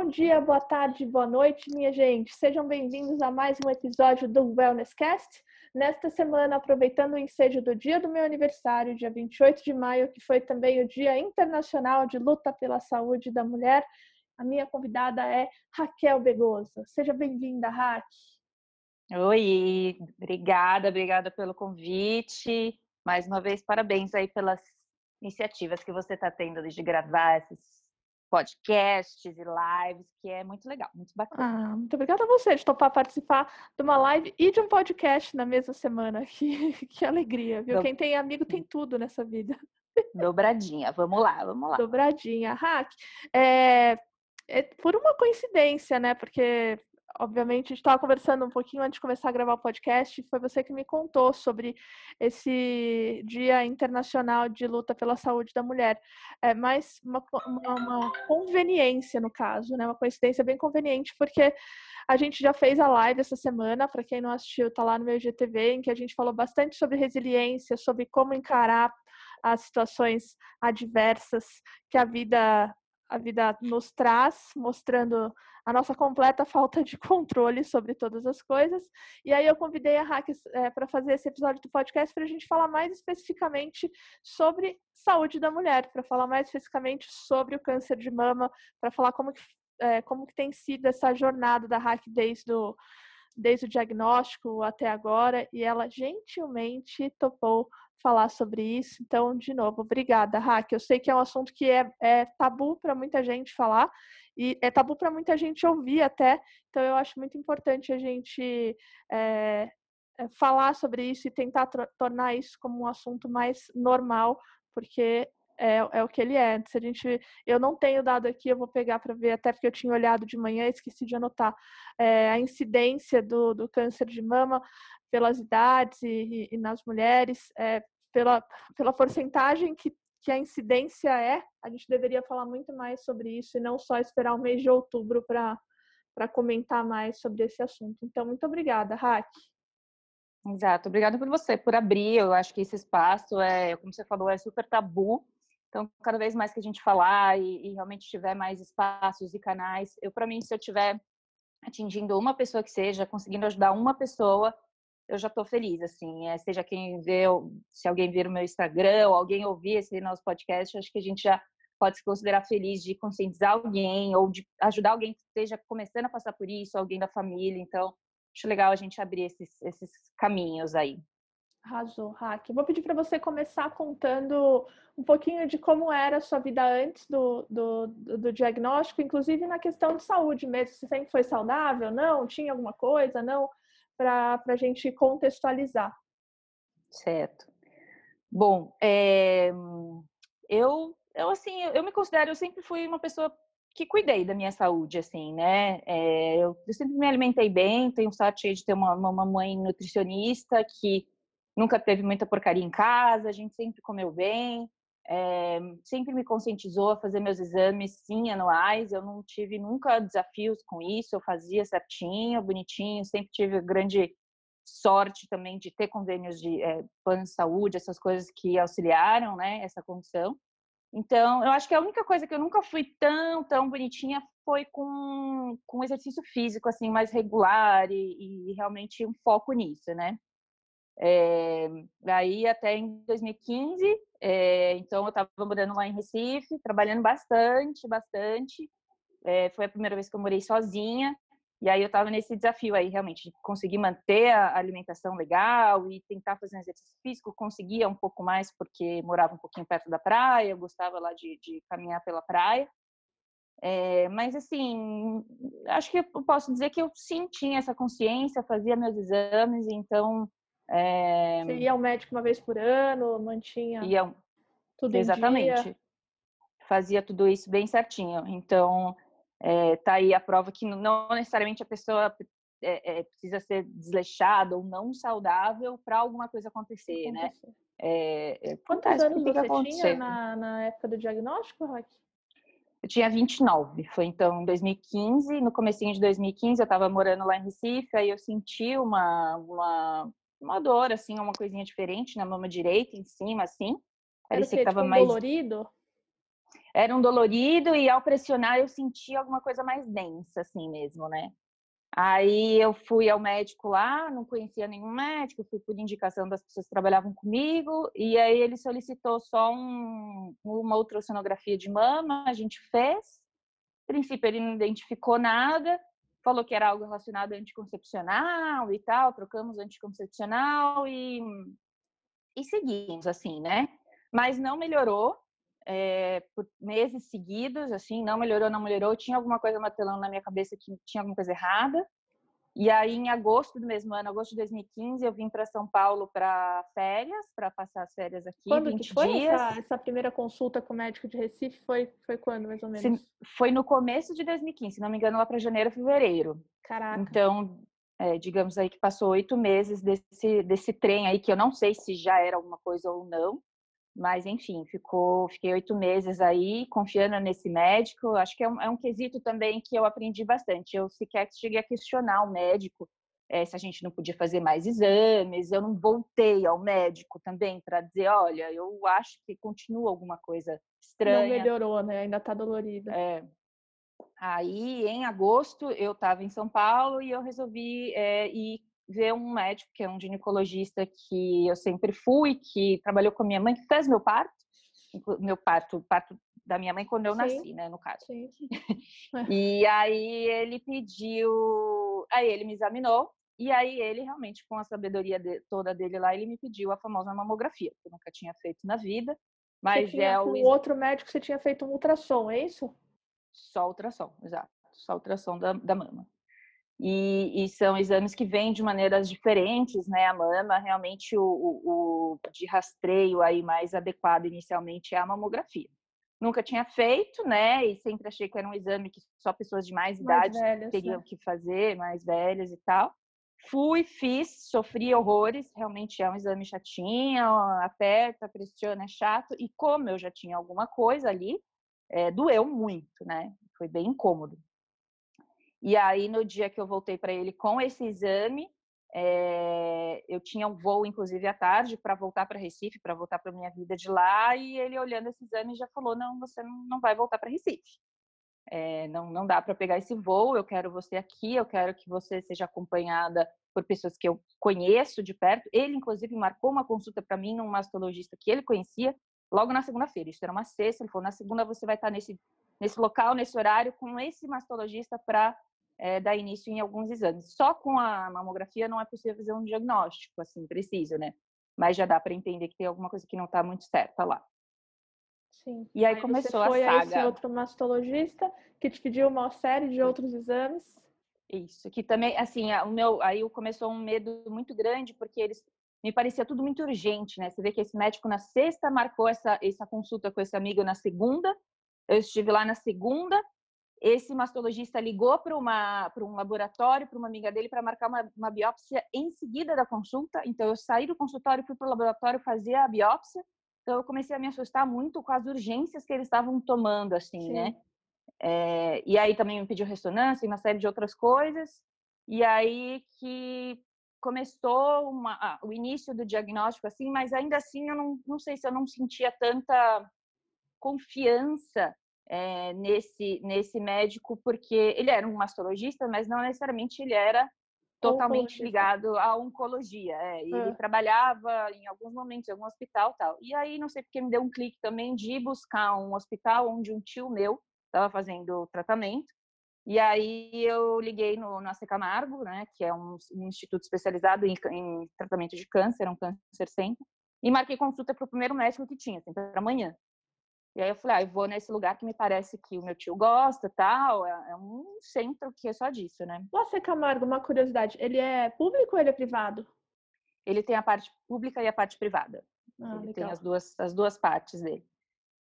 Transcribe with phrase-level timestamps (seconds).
[0.00, 2.32] Bom dia, boa tarde, boa noite, minha gente.
[2.32, 5.42] Sejam bem-vindos a mais um episódio do Wellness Cast.
[5.74, 10.20] Nesta semana, aproveitando o ensejo do dia do meu aniversário, dia 28 de maio, que
[10.20, 13.84] foi também o Dia Internacional de Luta pela Saúde da Mulher,
[14.38, 16.84] a minha convidada é Raquel Begosa.
[16.86, 18.06] Seja bem-vinda, Raque.
[19.12, 22.72] Oi, obrigada, obrigada pelo convite.
[23.04, 24.60] Mais uma vez, parabéns aí pelas
[25.20, 27.77] iniciativas que você está tendo de gravar esses
[28.30, 31.72] podcasts e lives, que é muito legal, muito bacana.
[31.72, 35.36] Ah, muito obrigada a você de topar participar de uma live e de um podcast
[35.36, 36.24] na mesma semana.
[36.38, 37.76] Que, que alegria, viu?
[37.76, 37.82] Do...
[37.82, 39.58] Quem tem amigo tem tudo nessa vida.
[40.14, 41.76] Dobradinha, vamos lá, vamos lá.
[41.76, 42.54] Dobradinha.
[42.54, 42.88] Hack,
[43.34, 43.98] é,
[44.46, 46.14] é por uma coincidência, né?
[46.14, 46.78] Porque
[47.18, 50.38] obviamente, a gente estava conversando um pouquinho antes de começar a gravar o podcast, foi
[50.38, 51.74] você que me contou sobre
[52.20, 56.00] esse Dia Internacional de Luta pela Saúde da Mulher.
[56.40, 59.86] É mais uma, uma, uma conveniência, no caso, né?
[59.86, 61.54] Uma coincidência bem conveniente, porque
[62.08, 65.04] a gente já fez a live essa semana, para quem não assistiu, tá lá no
[65.04, 68.92] meu IGTV, em que a gente falou bastante sobre resiliência, sobre como encarar
[69.42, 71.44] as situações adversas
[71.90, 72.74] que a vida
[73.08, 75.32] a vida nos traz, mostrando
[75.64, 78.82] a nossa completa falta de controle sobre todas as coisas.
[79.24, 82.26] E aí eu convidei a Hacks é, para fazer esse episódio do podcast para a
[82.26, 83.90] gente falar mais especificamente
[84.22, 89.12] sobre saúde da mulher, para falar mais especificamente sobre o câncer de mama, para falar
[89.12, 89.42] como que,
[89.80, 92.74] é, como que tem sido essa jornada da Hack desde o,
[93.36, 95.48] desde o diagnóstico até agora.
[95.52, 97.68] E ela gentilmente topou
[98.02, 99.02] falar sobre isso.
[99.02, 100.74] Então, de novo, obrigada, Raque.
[100.74, 103.90] Eu sei que é um assunto que é, é tabu para muita gente falar
[104.36, 106.40] e é tabu para muita gente ouvir até.
[106.70, 108.76] Então, eu acho muito importante a gente
[109.10, 109.70] é,
[110.38, 114.40] falar sobre isso e tentar tornar isso como um assunto mais normal,
[114.74, 116.62] porque é, é, o que ele é.
[116.66, 119.66] Se a gente, eu não tenho dado aqui, eu vou pegar para ver, até porque
[119.66, 121.54] eu tinha olhado de manhã, esqueci de anotar
[121.98, 124.62] é, a incidência do, do câncer de mama
[125.10, 127.82] pelas idades e, e nas mulheres, é,
[128.12, 128.44] pela,
[128.76, 133.56] pela porcentagem que, que a incidência é, a gente deveria falar muito mais sobre isso
[133.56, 137.98] e não só esperar o mês de outubro para comentar mais sobre esse assunto.
[138.02, 139.40] Então, muito obrigada, Raque.
[140.46, 142.16] Exato, obrigada por você, por abrir.
[142.16, 145.26] Eu acho que esse espaço é, como você falou, é super tabu.
[145.68, 149.38] Então, cada vez mais que a gente falar e, e realmente tiver mais espaços e
[149.38, 150.98] canais, eu, para mim, se eu tiver
[151.62, 154.54] atingindo uma pessoa que seja, conseguindo ajudar uma pessoa,
[155.08, 157.24] eu já estou feliz, assim, é, seja quem vê,
[157.72, 161.02] se alguém vir o meu Instagram ou alguém ouvir esse nosso podcast, acho que a
[161.02, 161.42] gente já
[161.78, 166.10] pode se considerar feliz de conscientizar alguém ou de ajudar alguém que esteja começando a
[166.10, 167.94] passar por isso, alguém da família, então
[168.36, 170.98] acho legal a gente abrir esses, esses caminhos aí.
[171.68, 172.48] Arrasou, Hack.
[172.48, 177.06] Vou pedir para você começar contando um pouquinho de como era a sua vida antes
[177.06, 180.74] do, do, do, diagnóstico, inclusive na questão de saúde mesmo.
[180.74, 181.90] Você sempre foi saudável?
[181.90, 182.26] Não?
[182.26, 183.22] Tinha alguma coisa?
[183.22, 183.50] Não?
[183.98, 185.94] Para a gente contextualizar.
[186.90, 187.46] Certo.
[188.32, 189.50] Bom, é,
[190.48, 193.30] eu, eu, assim, eu me considero, eu sempre fui uma pessoa
[193.74, 195.80] que cuidei da minha saúde, assim, né?
[195.84, 200.64] É, eu, eu, sempre me alimentei bem, tenho sorte de ter uma, uma mãe nutricionista
[200.64, 201.06] que
[201.58, 204.70] nunca teve muita porcaria em casa, a gente sempre comeu bem,
[205.08, 208.92] é, sempre me conscientizou a fazer meus exames, sim, anuais.
[208.92, 214.14] Eu não tive nunca desafios com isso, eu fazia certinho, bonitinho, sempre tive grande
[214.64, 219.60] sorte também de ter convênios de é, plano de saúde, essas coisas que auxiliaram, né,
[219.64, 220.36] essa condição.
[220.92, 224.64] Então, eu acho que a única coisa que eu nunca fui tão, tão bonitinha foi
[224.66, 230.16] com, com exercício físico, assim, mais regular e, e realmente um foco nisso, né?
[231.00, 231.68] É,
[232.06, 233.84] aí até em 2015,
[234.20, 238.68] é, então eu estava morando lá em Recife, trabalhando bastante, bastante.
[239.24, 241.14] É, foi a primeira vez que eu morei sozinha.
[241.60, 246.00] E aí eu estava nesse desafio aí, realmente, de conseguir manter a alimentação legal e
[246.08, 247.34] tentar fazer um exercício físico.
[247.34, 251.38] Conseguia um pouco mais porque morava um pouquinho perto da praia, eu gostava lá de,
[251.42, 252.68] de caminhar pela praia.
[253.60, 255.24] É, mas assim,
[255.66, 260.30] acho que eu posso dizer que eu sim tinha essa consciência, fazia meus exames, então
[260.68, 261.44] é...
[261.44, 264.12] Você ia ao médico uma vez por ano, mantinha ia...
[264.76, 265.76] tudo Exatamente.
[266.68, 268.26] Fazia tudo isso bem certinho.
[268.26, 268.94] Então,
[269.40, 272.14] é, tá aí a prova que não necessariamente a pessoa
[272.60, 277.32] é, é, precisa ser desleixada ou não saudável para alguma coisa acontecer, né?
[277.80, 281.88] É, é, Quantos anos você tinha na, na época do diagnóstico, Roque?
[282.82, 287.36] Eu tinha 29, foi então em 2015, no comecinho de 2015 eu estava morando lá
[287.36, 292.48] em Recife, aí eu senti uma, uma uma dor, assim, uma coisinha diferente na mama
[292.48, 293.76] direita, em cima, assim.
[294.28, 295.06] Parecia que, que tava tipo, mais.
[295.06, 295.68] dolorido?
[296.74, 301.30] era um dolorido e ao pressionar eu sentia alguma coisa mais densa, assim mesmo, né?
[301.90, 306.66] Aí eu fui ao médico lá, não conhecia nenhum médico, fui por indicação das pessoas
[306.66, 312.60] que trabalhavam comigo, e aí ele solicitou só um, uma ultrassonografia de mama, a gente
[312.70, 313.18] fez.
[313.84, 315.80] A princípio ele não identificou nada,
[316.24, 321.20] falou que era algo relacionado ao anticoncepcional e tal, trocamos anticoncepcional e,
[322.36, 323.68] e seguimos assim, né?
[324.12, 325.16] Mas não melhorou,
[325.66, 328.96] é, por meses seguidos, assim, não melhorou, não melhorou.
[328.96, 331.86] Tinha alguma coisa martelando na minha cabeça que tinha alguma coisa errada.
[332.58, 336.08] E aí, em agosto do mesmo ano, agosto de 2015, eu vim para São Paulo
[336.08, 338.48] para férias, para passar as férias aqui.
[338.48, 339.40] Quando que foi dias.
[339.40, 341.60] Essa, essa, primeira consulta com o médico de Recife?
[341.64, 343.06] Foi, foi quando, mais ou menos?
[343.36, 346.42] Foi no começo de 2015, se não me engano, lá para janeiro, fevereiro.
[346.64, 347.00] Caraca.
[347.00, 347.60] Então,
[347.96, 351.76] é, digamos aí que passou oito meses desse, desse trem aí, que eu não sei
[351.76, 353.40] se já era alguma coisa ou não.
[353.98, 358.14] Mas, enfim, ficou, fiquei oito meses aí confiando nesse médico.
[358.14, 360.76] Acho que é um, é um quesito também que eu aprendi bastante.
[360.76, 362.88] Eu sequer cheguei a questionar o médico
[363.28, 365.50] é, se a gente não podia fazer mais exames.
[365.50, 370.60] Eu não voltei ao médico também para dizer, olha, eu acho que continua alguma coisa
[370.80, 371.20] estranha.
[371.20, 372.02] Não melhorou, né?
[372.02, 372.94] Ainda está dolorida.
[372.94, 373.24] É.
[374.20, 379.32] Aí, em agosto, eu estava em São Paulo e eu resolvi é, ir ver um
[379.32, 383.54] médico, que é um ginecologista que eu sempre fui, que trabalhou com a minha mãe,
[383.54, 384.32] que fez meu parto,
[385.18, 387.18] meu parto, parto da minha mãe quando eu Sim.
[387.18, 388.06] nasci, né, no caso.
[388.06, 388.32] Sim.
[389.30, 395.18] e aí ele pediu, aí ele me examinou, e aí ele realmente, com a sabedoria
[395.18, 398.58] de, toda dele lá, ele me pediu a famosa mamografia, que eu nunca tinha feito
[398.64, 399.16] na vida.
[399.62, 400.32] Mas tinha, é o.
[400.32, 402.74] Com outro médico você tinha feito um ultrassom, é isso?
[403.32, 404.50] Só ultrassom, exato.
[404.72, 406.06] Só ultrassom da, da mama.
[406.80, 410.06] E, e, são exames que vêm de maneiras diferentes, né?
[410.06, 411.62] A mama, realmente, o, o,
[412.14, 415.68] o, de rastreio aí mais adequado inicialmente é a mamografia.
[416.20, 417.66] Nunca tinha feito, né?
[417.66, 420.70] E sempre achei que era um exame que só pessoas de mais, mais idade velhas,
[420.70, 421.04] teriam né?
[421.04, 422.94] que fazer, mais velhas e tal.
[423.50, 427.24] Fui, fiz, sofri horrores, realmente é um exame chatinho,
[427.62, 429.34] aperta, pressiona, é chato.
[429.38, 431.40] E como eu já tinha alguma coisa ali,
[431.90, 433.32] é, doeu muito, né?
[433.56, 434.38] Foi bem incômodo.
[435.60, 438.48] E aí, no dia que eu voltei para ele com esse exame,
[438.94, 443.32] é, eu tinha um voo, inclusive, à tarde para voltar para Recife, para voltar para
[443.32, 444.34] minha vida de lá.
[444.36, 447.80] E ele, olhando esse exame, já falou: Não, você não vai voltar para Recife.
[448.50, 450.36] É, não, não dá para pegar esse voo.
[450.36, 451.34] Eu quero você aqui.
[451.34, 455.48] Eu quero que você seja acompanhada por pessoas que eu conheço de perto.
[455.52, 458.94] Ele, inclusive, marcou uma consulta para mim num mastologista que ele conhecia
[459.30, 460.08] logo na segunda-feira.
[460.08, 460.82] Isso era uma sexta.
[460.82, 462.18] Ele falou: Na segunda você vai estar nesse,
[462.58, 465.36] nesse local, nesse horário, com esse mastologista para
[465.78, 467.32] é, dar início em alguns exames.
[467.34, 471.14] Só com a mamografia não é possível fazer um diagnóstico assim preciso, né?
[471.56, 474.24] Mas já dá para entender que tem alguma coisa que não está muito certa lá.
[475.30, 475.68] Sim.
[475.74, 476.84] E aí, aí começou a saga.
[476.84, 478.30] Esse outro mastologista
[478.60, 480.76] que te pediu uma série de outros exames.
[481.30, 485.44] Isso, que também, assim, o meu, aí começou um medo muito grande porque eles
[485.84, 487.30] me parecia tudo muito urgente, né?
[487.30, 490.74] Você vê que esse médico na sexta marcou essa essa consulta com esse amigo na
[490.74, 491.36] segunda.
[491.86, 493.22] Eu estive lá na segunda,
[493.80, 498.84] esse mastologista ligou para um laboratório, para uma amiga dele, para marcar uma, uma, biópsia
[498.92, 500.22] em seguida da consulta.
[500.24, 503.24] Então, eu saí do consultório, fui para o laboratório fazer a biópsia.
[503.62, 507.20] Então, eu comecei a me assustar muito com as urgências que eles estavam tomando, assim,
[507.20, 507.32] Sim.
[507.32, 507.56] né?
[508.20, 511.62] É, e aí também me pediu ressonância e uma série de outras coisas.
[512.06, 513.62] E aí que
[514.00, 518.36] começou uma, ah, o início do diagnóstico, assim, mas ainda assim eu não, não sei
[518.36, 519.90] se eu não sentia tanta
[520.60, 521.74] confiança
[522.08, 527.28] é, nesse, nesse médico, porque ele era um mastologista, mas não necessariamente ele era
[527.80, 529.94] totalmente ligado à oncologia.
[529.96, 530.54] É, ele é.
[530.54, 533.16] trabalhava em alguns momentos em algum hospital tal.
[533.20, 536.72] E aí, não sei porque me deu um clique também de buscar um hospital onde
[536.72, 539.06] um tio meu estava fazendo tratamento.
[539.66, 544.34] E aí eu liguei no Nossa Camargo, né, que é um, um instituto especializado em,
[544.50, 546.86] em, tratamento de câncer, um câncer center,
[547.22, 549.76] e marquei consulta para o primeiro médico que tinha, assim, para amanhã.
[550.56, 552.74] E aí eu falei, ah, eu vou nesse lugar que me parece que o meu
[552.74, 554.04] tio gosta, tal.
[554.04, 556.24] É, é um centro que é só disso, né?
[556.32, 559.46] Você, Camargo, uma curiosidade, ele é público ou ele é privado?
[560.26, 562.24] Ele tem a parte pública e a parte privada.
[562.60, 562.94] Ah, ele legal.
[562.94, 564.66] tem as duas, as duas partes dele.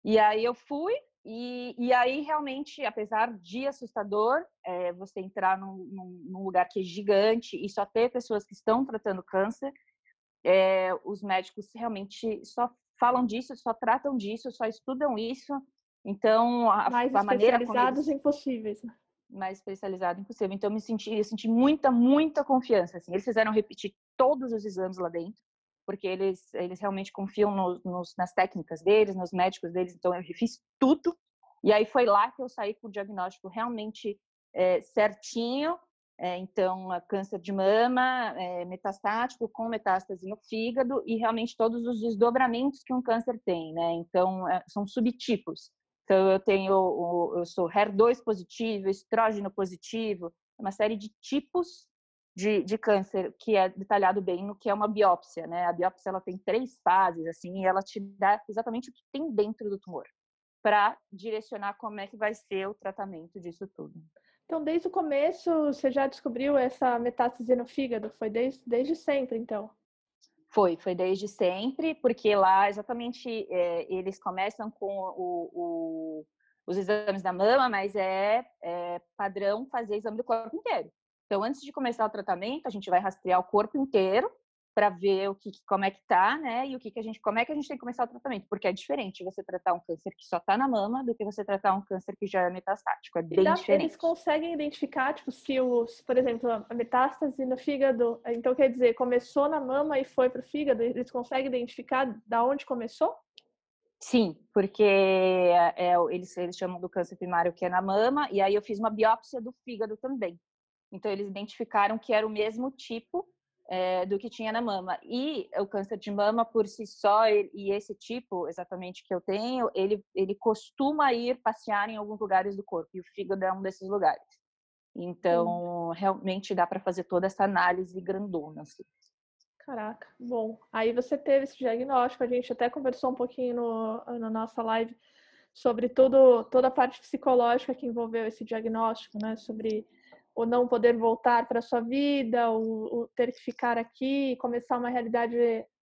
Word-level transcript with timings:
E 0.03 0.17
aí 0.17 0.43
eu 0.43 0.53
fui, 0.53 0.93
e, 1.23 1.75
e 1.77 1.93
aí 1.93 2.21
realmente, 2.21 2.83
apesar 2.83 3.37
de 3.37 3.67
assustador, 3.67 4.43
é, 4.65 4.93
você 4.93 5.19
entrar 5.19 5.57
num, 5.57 5.75
num, 5.91 6.23
num, 6.29 6.43
lugar 6.43 6.67
que 6.69 6.79
é 6.79 6.83
gigante 6.83 7.57
e 7.57 7.69
só 7.69 7.85
ter 7.85 8.09
pessoas 8.09 8.45
que 8.45 8.53
estão 8.53 8.85
tratando 8.85 9.21
câncer, 9.21 9.71
é, 10.43 10.91
os 11.03 11.21
médicos 11.21 11.69
realmente 11.75 12.43
só 12.45 12.71
falam 12.99 13.25
disso, 13.25 13.55
só 13.55 13.73
tratam 13.73 14.15
disso, 14.15 14.51
só 14.51 14.65
estudam 14.65 15.17
isso. 15.17 15.53
Então, 16.05 16.71
a, 16.71 16.89
mais 16.89 17.13
a 17.13 17.23
maneira 17.23 17.57
eles... 17.57 18.07
impossíveis. 18.07 18.81
Mais 19.29 19.57
especializado 19.57 20.21
impossível. 20.21 20.55
Então, 20.55 20.69
eu 20.69 20.73
me 20.73 20.81
senti, 20.81 21.13
eu 21.13 21.23
senti 21.23 21.47
muita, 21.47 21.91
muita 21.91 22.43
confiança. 22.43 22.97
Assim. 22.97 23.11
Eles 23.11 23.25
fizeram 23.25 23.51
repetir 23.51 23.93
todos 24.15 24.53
os 24.53 24.63
exames 24.63 24.97
lá 24.97 25.09
dentro, 25.09 25.37
porque 25.85 26.07
eles, 26.07 26.53
eles 26.53 26.79
realmente 26.79 27.11
confiam 27.11 27.51
nos, 27.53 27.83
nos, 27.83 28.15
nas 28.17 28.33
técnicas 28.33 28.81
deles, 28.81 29.15
nos 29.15 29.31
médicos 29.31 29.73
deles. 29.73 29.95
Então, 29.95 30.15
eu 30.15 30.21
refiz 30.21 30.61
tudo. 30.79 31.17
E 31.63 31.73
aí 31.73 31.85
foi 31.85 32.05
lá 32.05 32.31
que 32.31 32.41
eu 32.41 32.47
saí 32.47 32.73
com 32.75 32.87
o 32.87 32.91
diagnóstico 32.91 33.49
realmente 33.49 34.17
é, 34.53 34.81
certinho. 34.81 35.77
É, 36.19 36.35
então, 36.37 36.89
câncer 37.07 37.39
de 37.39 37.51
mama 37.51 38.33
é, 38.39 38.65
metastático 38.65 39.47
com 39.49 39.69
metástase 39.69 40.27
no 40.27 40.35
fígado 40.49 41.03
e 41.05 41.15
realmente 41.15 41.55
todos 41.55 41.85
os 41.85 42.01
desdobramentos 42.01 42.81
que 42.83 42.91
um 42.91 43.01
câncer 43.03 43.39
tem, 43.45 43.71
né? 43.73 43.93
Então, 43.93 44.49
é, 44.49 44.63
são 44.67 44.87
subtipos. 44.87 45.71
Então, 46.03 46.31
eu 46.31 46.39
tenho, 46.39 47.33
eu 47.37 47.45
sou 47.45 47.69
HER2 47.69 48.23
positivo, 48.23 48.89
estrógeno 48.89 49.51
positivo, 49.51 50.33
uma 50.57 50.71
série 50.71 50.95
de 50.95 51.09
tipos 51.21 51.87
de, 52.35 52.63
de, 52.63 52.77
câncer 52.77 53.35
que 53.39 53.55
é 53.55 53.69
detalhado 53.69 54.21
bem 54.21 54.45
no 54.45 54.55
que 54.55 54.69
é 54.69 54.73
uma 54.73 54.87
biópsia, 54.87 55.45
né? 55.45 55.65
A 55.65 55.73
biópsia 55.73 56.09
ela 56.09 56.21
tem 56.21 56.37
três 56.37 56.79
fases, 56.83 57.27
assim, 57.27 57.61
e 57.61 57.65
ela 57.65 57.81
te 57.81 57.99
dá 57.99 58.41
exatamente 58.49 58.89
o 58.89 58.93
que 58.93 59.01
tem 59.11 59.31
dentro 59.31 59.69
do 59.69 59.79
tumor 59.79 60.05
para 60.63 60.97
direcionar 61.11 61.77
como 61.77 61.99
é 61.99 62.07
que 62.07 62.17
vai 62.17 62.33
ser 62.33 62.67
o 62.67 62.73
tratamento 62.73 63.39
disso 63.39 63.67
tudo. 63.75 63.93
Então, 64.47 64.63
desde 64.63 64.87
o 64.87 64.91
começo, 64.91 65.51
você 65.65 65.91
já 65.91 66.07
descobriu 66.07 66.57
essa 66.57 66.97
metástase 66.97 67.53
no 67.53 67.65
fígado? 67.65 68.09
Foi 68.17 68.29
desde, 68.29 68.63
desde 68.65 68.95
sempre, 68.95 69.37
então? 69.37 69.69
Foi, 70.49 70.77
foi 70.77 70.95
desde 70.95 71.27
sempre, 71.27 71.93
porque 71.95 72.33
lá 72.33 72.69
exatamente 72.69 73.45
é, 73.51 73.93
eles 73.93 74.17
começam 74.17 74.71
com 74.71 74.87
o, 74.87 75.49
o, 75.53 76.25
os 76.65 76.77
exames 76.77 77.21
da 77.21 77.33
mama, 77.33 77.67
mas 77.67 77.93
é, 77.93 78.45
é 78.63 79.01
padrão 79.17 79.67
fazer 79.69 79.97
exame 79.97 80.15
do 80.15 80.23
corpo 80.23 80.55
inteiro. 80.55 80.89
Então, 81.25 81.43
antes 81.43 81.59
de 81.59 81.73
começar 81.73 82.05
o 82.05 82.09
tratamento, 82.09 82.67
a 82.67 82.69
gente 82.69 82.89
vai 82.89 83.01
rastrear 83.01 83.41
o 83.41 83.43
corpo 83.43 83.77
inteiro 83.77 84.31
para 84.77 84.89
ver 84.89 85.27
o 85.27 85.33
que, 85.33 85.49
como 85.65 85.85
é 85.85 85.89
que 85.89 85.99
tá, 86.05 86.37
né? 86.37 86.67
E 86.67 86.75
o 86.75 86.79
que, 86.79 86.91
que 86.91 86.99
a 86.99 87.01
gente, 87.01 87.19
como 87.19 87.39
é 87.39 87.43
que 87.43 87.51
a 87.51 87.55
gente 87.55 87.67
tem 87.67 87.75
que 87.75 87.81
começar 87.81 88.03
o 88.03 88.07
tratamento, 88.07 88.45
porque 88.47 88.67
é 88.67 88.71
diferente 88.71 89.23
você 89.23 89.43
tratar 89.43 89.73
um 89.73 89.79
câncer 89.79 90.11
que 90.15 90.23
só 90.23 90.37
está 90.37 90.55
na 90.55 90.67
mama 90.67 91.03
do 91.03 91.15
que 91.15 91.25
você 91.25 91.43
tratar 91.43 91.73
um 91.73 91.81
câncer 91.81 92.15
que 92.15 92.27
já 92.27 92.43
é 92.43 92.51
metastático, 92.51 93.17
é 93.17 93.23
bem 93.23 93.43
dá, 93.43 93.55
diferente. 93.55 93.81
Eles 93.81 93.95
conseguem 93.95 94.53
identificar, 94.53 95.15
tipo, 95.15 95.31
se 95.31 95.59
os, 95.59 95.99
por 96.01 96.15
exemplo, 96.15 96.63
a 96.69 96.73
metástase 96.75 97.43
no 97.43 97.57
fígado, 97.57 98.21
então 98.27 98.53
quer 98.53 98.69
dizer, 98.69 98.93
começou 98.93 99.49
na 99.49 99.59
mama 99.59 99.97
e 99.97 100.05
foi 100.05 100.29
para 100.29 100.41
o 100.41 100.47
fígado, 100.47 100.83
eles 100.83 101.09
conseguem 101.09 101.47
identificar 101.47 102.15
da 102.27 102.43
onde 102.43 102.63
começou? 102.63 103.15
Sim, 103.99 104.37
porque 104.53 104.83
é, 104.83 105.73
é, 105.75 105.95
eles, 106.11 106.37
eles 106.37 106.55
chamam 106.55 106.79
do 106.79 106.87
câncer 106.87 107.15
primário 107.15 107.51
que 107.51 107.65
é 107.65 107.69
na 107.69 107.81
mama, 107.81 108.29
e 108.31 108.39
aí 108.41 108.53
eu 108.53 108.61
fiz 108.61 108.77
uma 108.77 108.91
biópsia 108.91 109.41
do 109.41 109.51
fígado 109.65 109.97
também. 109.97 110.39
Então 110.91 111.11
eles 111.11 111.27
identificaram 111.27 111.97
que 111.97 112.13
era 112.13 112.27
o 112.27 112.29
mesmo 112.29 112.69
tipo 112.69 113.27
é, 113.69 114.05
do 114.05 114.17
que 114.17 114.29
tinha 114.29 114.51
na 114.51 114.61
mama. 114.61 114.97
E 115.03 115.49
o 115.59 115.67
câncer 115.67 115.97
de 115.97 116.11
mama, 116.11 116.45
por 116.45 116.67
si 116.67 116.85
só, 116.87 117.27
e 117.29 117.71
esse 117.71 117.93
tipo 117.95 118.47
exatamente 118.47 119.03
que 119.05 119.13
eu 119.13 119.21
tenho, 119.21 119.69
ele, 119.75 120.03
ele 120.15 120.35
costuma 120.35 121.13
ir 121.13 121.39
passear 121.41 121.89
em 121.89 121.97
alguns 121.97 122.19
lugares 122.19 122.55
do 122.55 122.63
corpo, 122.63 122.89
e 122.93 122.99
o 122.99 123.05
fígado 123.13 123.43
é 123.43 123.51
um 123.51 123.61
desses 123.61 123.87
lugares. 123.87 124.23
Então, 124.95 125.89
hum. 125.89 125.91
realmente 125.91 126.55
dá 126.55 126.65
para 126.65 126.79
fazer 126.79 127.03
toda 127.03 127.27
essa 127.27 127.43
análise 127.43 127.99
grandona. 128.01 128.63
Assim. 128.63 128.83
Caraca, 129.59 130.07
bom. 130.19 130.57
Aí 130.71 130.93
você 130.93 131.17
teve 131.17 131.43
esse 131.43 131.57
diagnóstico, 131.57 132.23
a 132.23 132.27
gente 132.27 132.51
até 132.51 132.69
conversou 132.69 133.11
um 133.11 133.15
pouquinho 133.15 133.55
no, 133.55 134.19
na 134.19 134.29
nossa 134.29 134.63
live 134.63 134.97
sobre 135.53 135.89
tudo, 135.89 136.45
toda 136.45 136.67
a 136.67 136.71
parte 136.71 137.01
psicológica 137.01 137.75
que 137.75 137.85
envolveu 137.85 138.25
esse 138.25 138.45
diagnóstico, 138.45 139.17
né? 139.21 139.35
Sobre 139.35 139.85
o 140.37 140.45
não 140.45 140.67
poder 140.67 140.95
voltar 140.95 141.47
para 141.47 141.63
sua 141.63 141.81
vida, 141.81 142.51
o, 142.51 143.01
o, 143.01 143.07
ter 143.15 143.31
que 143.31 143.39
ficar 143.39 143.75
aqui 143.75 144.33
e 144.33 144.37
começar 144.37 144.77
uma 144.77 144.87
realidade 144.87 145.35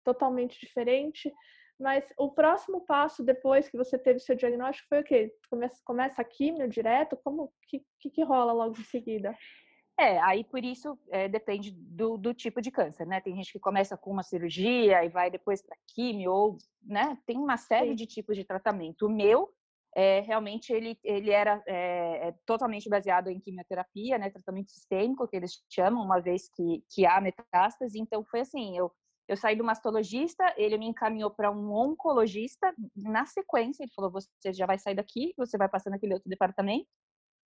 totalmente 0.04 0.60
diferente. 0.60 1.34
Mas 1.80 2.06
o 2.20 2.30
próximo 2.30 2.82
passo 2.82 3.24
depois 3.24 3.68
que 3.68 3.76
você 3.76 3.98
teve 3.98 4.20
seu 4.20 4.36
diagnóstico 4.36 4.88
foi 4.88 5.00
o 5.00 5.04
quê? 5.04 5.34
Começa, 5.50 5.82
começa 5.84 6.22
a 6.22 6.26
químio 6.26 6.70
direto? 6.70 7.18
Como 7.24 7.52
que, 7.68 7.84
que, 8.00 8.12
que 8.12 8.24
rola 8.24 8.54
logo 8.54 8.80
em 8.80 8.84
seguida? 8.84 9.36
É, 10.00 10.20
aí 10.20 10.44
por 10.44 10.64
isso 10.64 11.00
é, 11.10 11.28
depende 11.28 11.72
do, 11.72 12.16
do, 12.16 12.32
tipo 12.32 12.62
de 12.62 12.70
câncer, 12.70 13.08
né? 13.08 13.22
Tem 13.22 13.36
gente 13.36 13.52
que 13.52 13.60
começa 13.60 13.98
com 13.98 14.12
uma 14.12 14.24
cirurgia 14.24 15.04
e 15.04 15.10
vai 15.10 15.32
depois 15.32 15.64
para 15.64 15.76
químio, 15.88 16.32
ou, 16.32 16.58
né? 16.84 17.18
Tem 17.26 17.38
uma 17.38 17.58
série 17.58 17.90
Sim. 17.90 17.96
de 17.96 18.06
tipos 18.06 18.38
de 18.38 18.44
tratamento. 18.44 19.08
O 19.08 19.10
meu 19.10 19.52
é, 19.96 20.22
realmente 20.22 20.74
ele, 20.74 20.98
ele 21.04 21.32
era 21.32 21.62
é, 21.68 22.30
é, 22.30 22.36
totalmente 22.46 22.90
baseado 22.90 23.30
em 23.30 23.40
quimioterapia, 23.40 24.18
né, 24.18 24.30
tratamento 24.30 24.72
sistêmico, 24.72 25.28
que 25.28 25.36
eles 25.36 25.64
chamam, 25.70 26.04
uma 26.04 26.20
vez 26.20 26.50
que, 26.50 26.84
que 26.90 27.06
há 27.06 27.22
metástase. 27.22 28.00
Então, 28.00 28.24
foi 28.26 28.42
assim, 28.42 28.78
eu, 28.78 28.92
eu 29.28 29.38
saí 29.38 29.56
do 29.56 29.64
mastologista, 29.64 30.54
ele 30.58 30.78
me 30.78 30.88
encaminhou 30.88 31.30
para 31.32 31.52
um 31.52 31.72
oncologista, 31.74 32.74
na 32.96 33.26
sequência, 33.26 33.84
ele 33.84 33.92
falou, 33.96 34.12
você 34.12 34.52
já 34.52 34.66
vai 34.66 34.80
sair 34.80 34.96
daqui, 34.96 35.34
você 35.38 35.58
vai 35.58 35.70
passar 35.70 35.90
naquele 35.90 36.14
outro 36.14 36.30
departamento. 36.30 36.88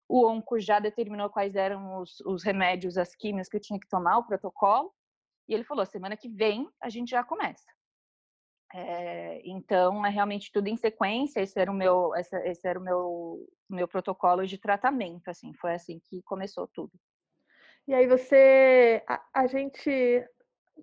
O 0.10 0.28
onco 0.28 0.60
já 0.60 0.80
determinou 0.80 1.30
quais 1.30 1.56
eram 1.56 2.02
os, 2.02 2.20
os 2.22 2.44
remédios, 2.44 2.98
as 2.98 3.16
químicas 3.16 3.48
que 3.48 3.56
eu 3.56 3.62
tinha 3.62 3.80
que 3.80 3.88
tomar, 3.88 4.18
o 4.18 4.28
protocolo, 4.28 4.92
e 5.48 5.54
ele 5.54 5.64
falou, 5.64 5.86
semana 5.86 6.18
que 6.18 6.30
vem 6.30 6.70
a 6.82 6.90
gente 6.90 7.10
já 7.10 7.24
começa. 7.24 7.66
É, 8.74 9.42
então, 9.46 10.06
é 10.06 10.10
realmente 10.10 10.52
tudo 10.52 10.68
em 10.68 10.76
sequência. 10.76 11.42
Esse 11.42 11.60
era 11.60 11.72
o 11.72 11.76
meu, 11.76 12.16
esse, 12.16 12.36
esse 12.48 12.68
era 12.68 12.80
o 12.80 12.84
meu, 12.84 13.48
meu 13.70 13.88
protocolo 13.88 14.46
de 14.46 14.58
tratamento. 14.58 15.30
Assim, 15.30 15.54
foi 15.54 15.74
assim 15.74 16.00
que 16.00 16.22
começou 16.24 16.68
tudo. 16.68 16.92
E 17.88 17.94
aí 17.94 18.08
você, 18.08 19.04
a, 19.08 19.24
a 19.34 19.48
gente, 19.48 20.26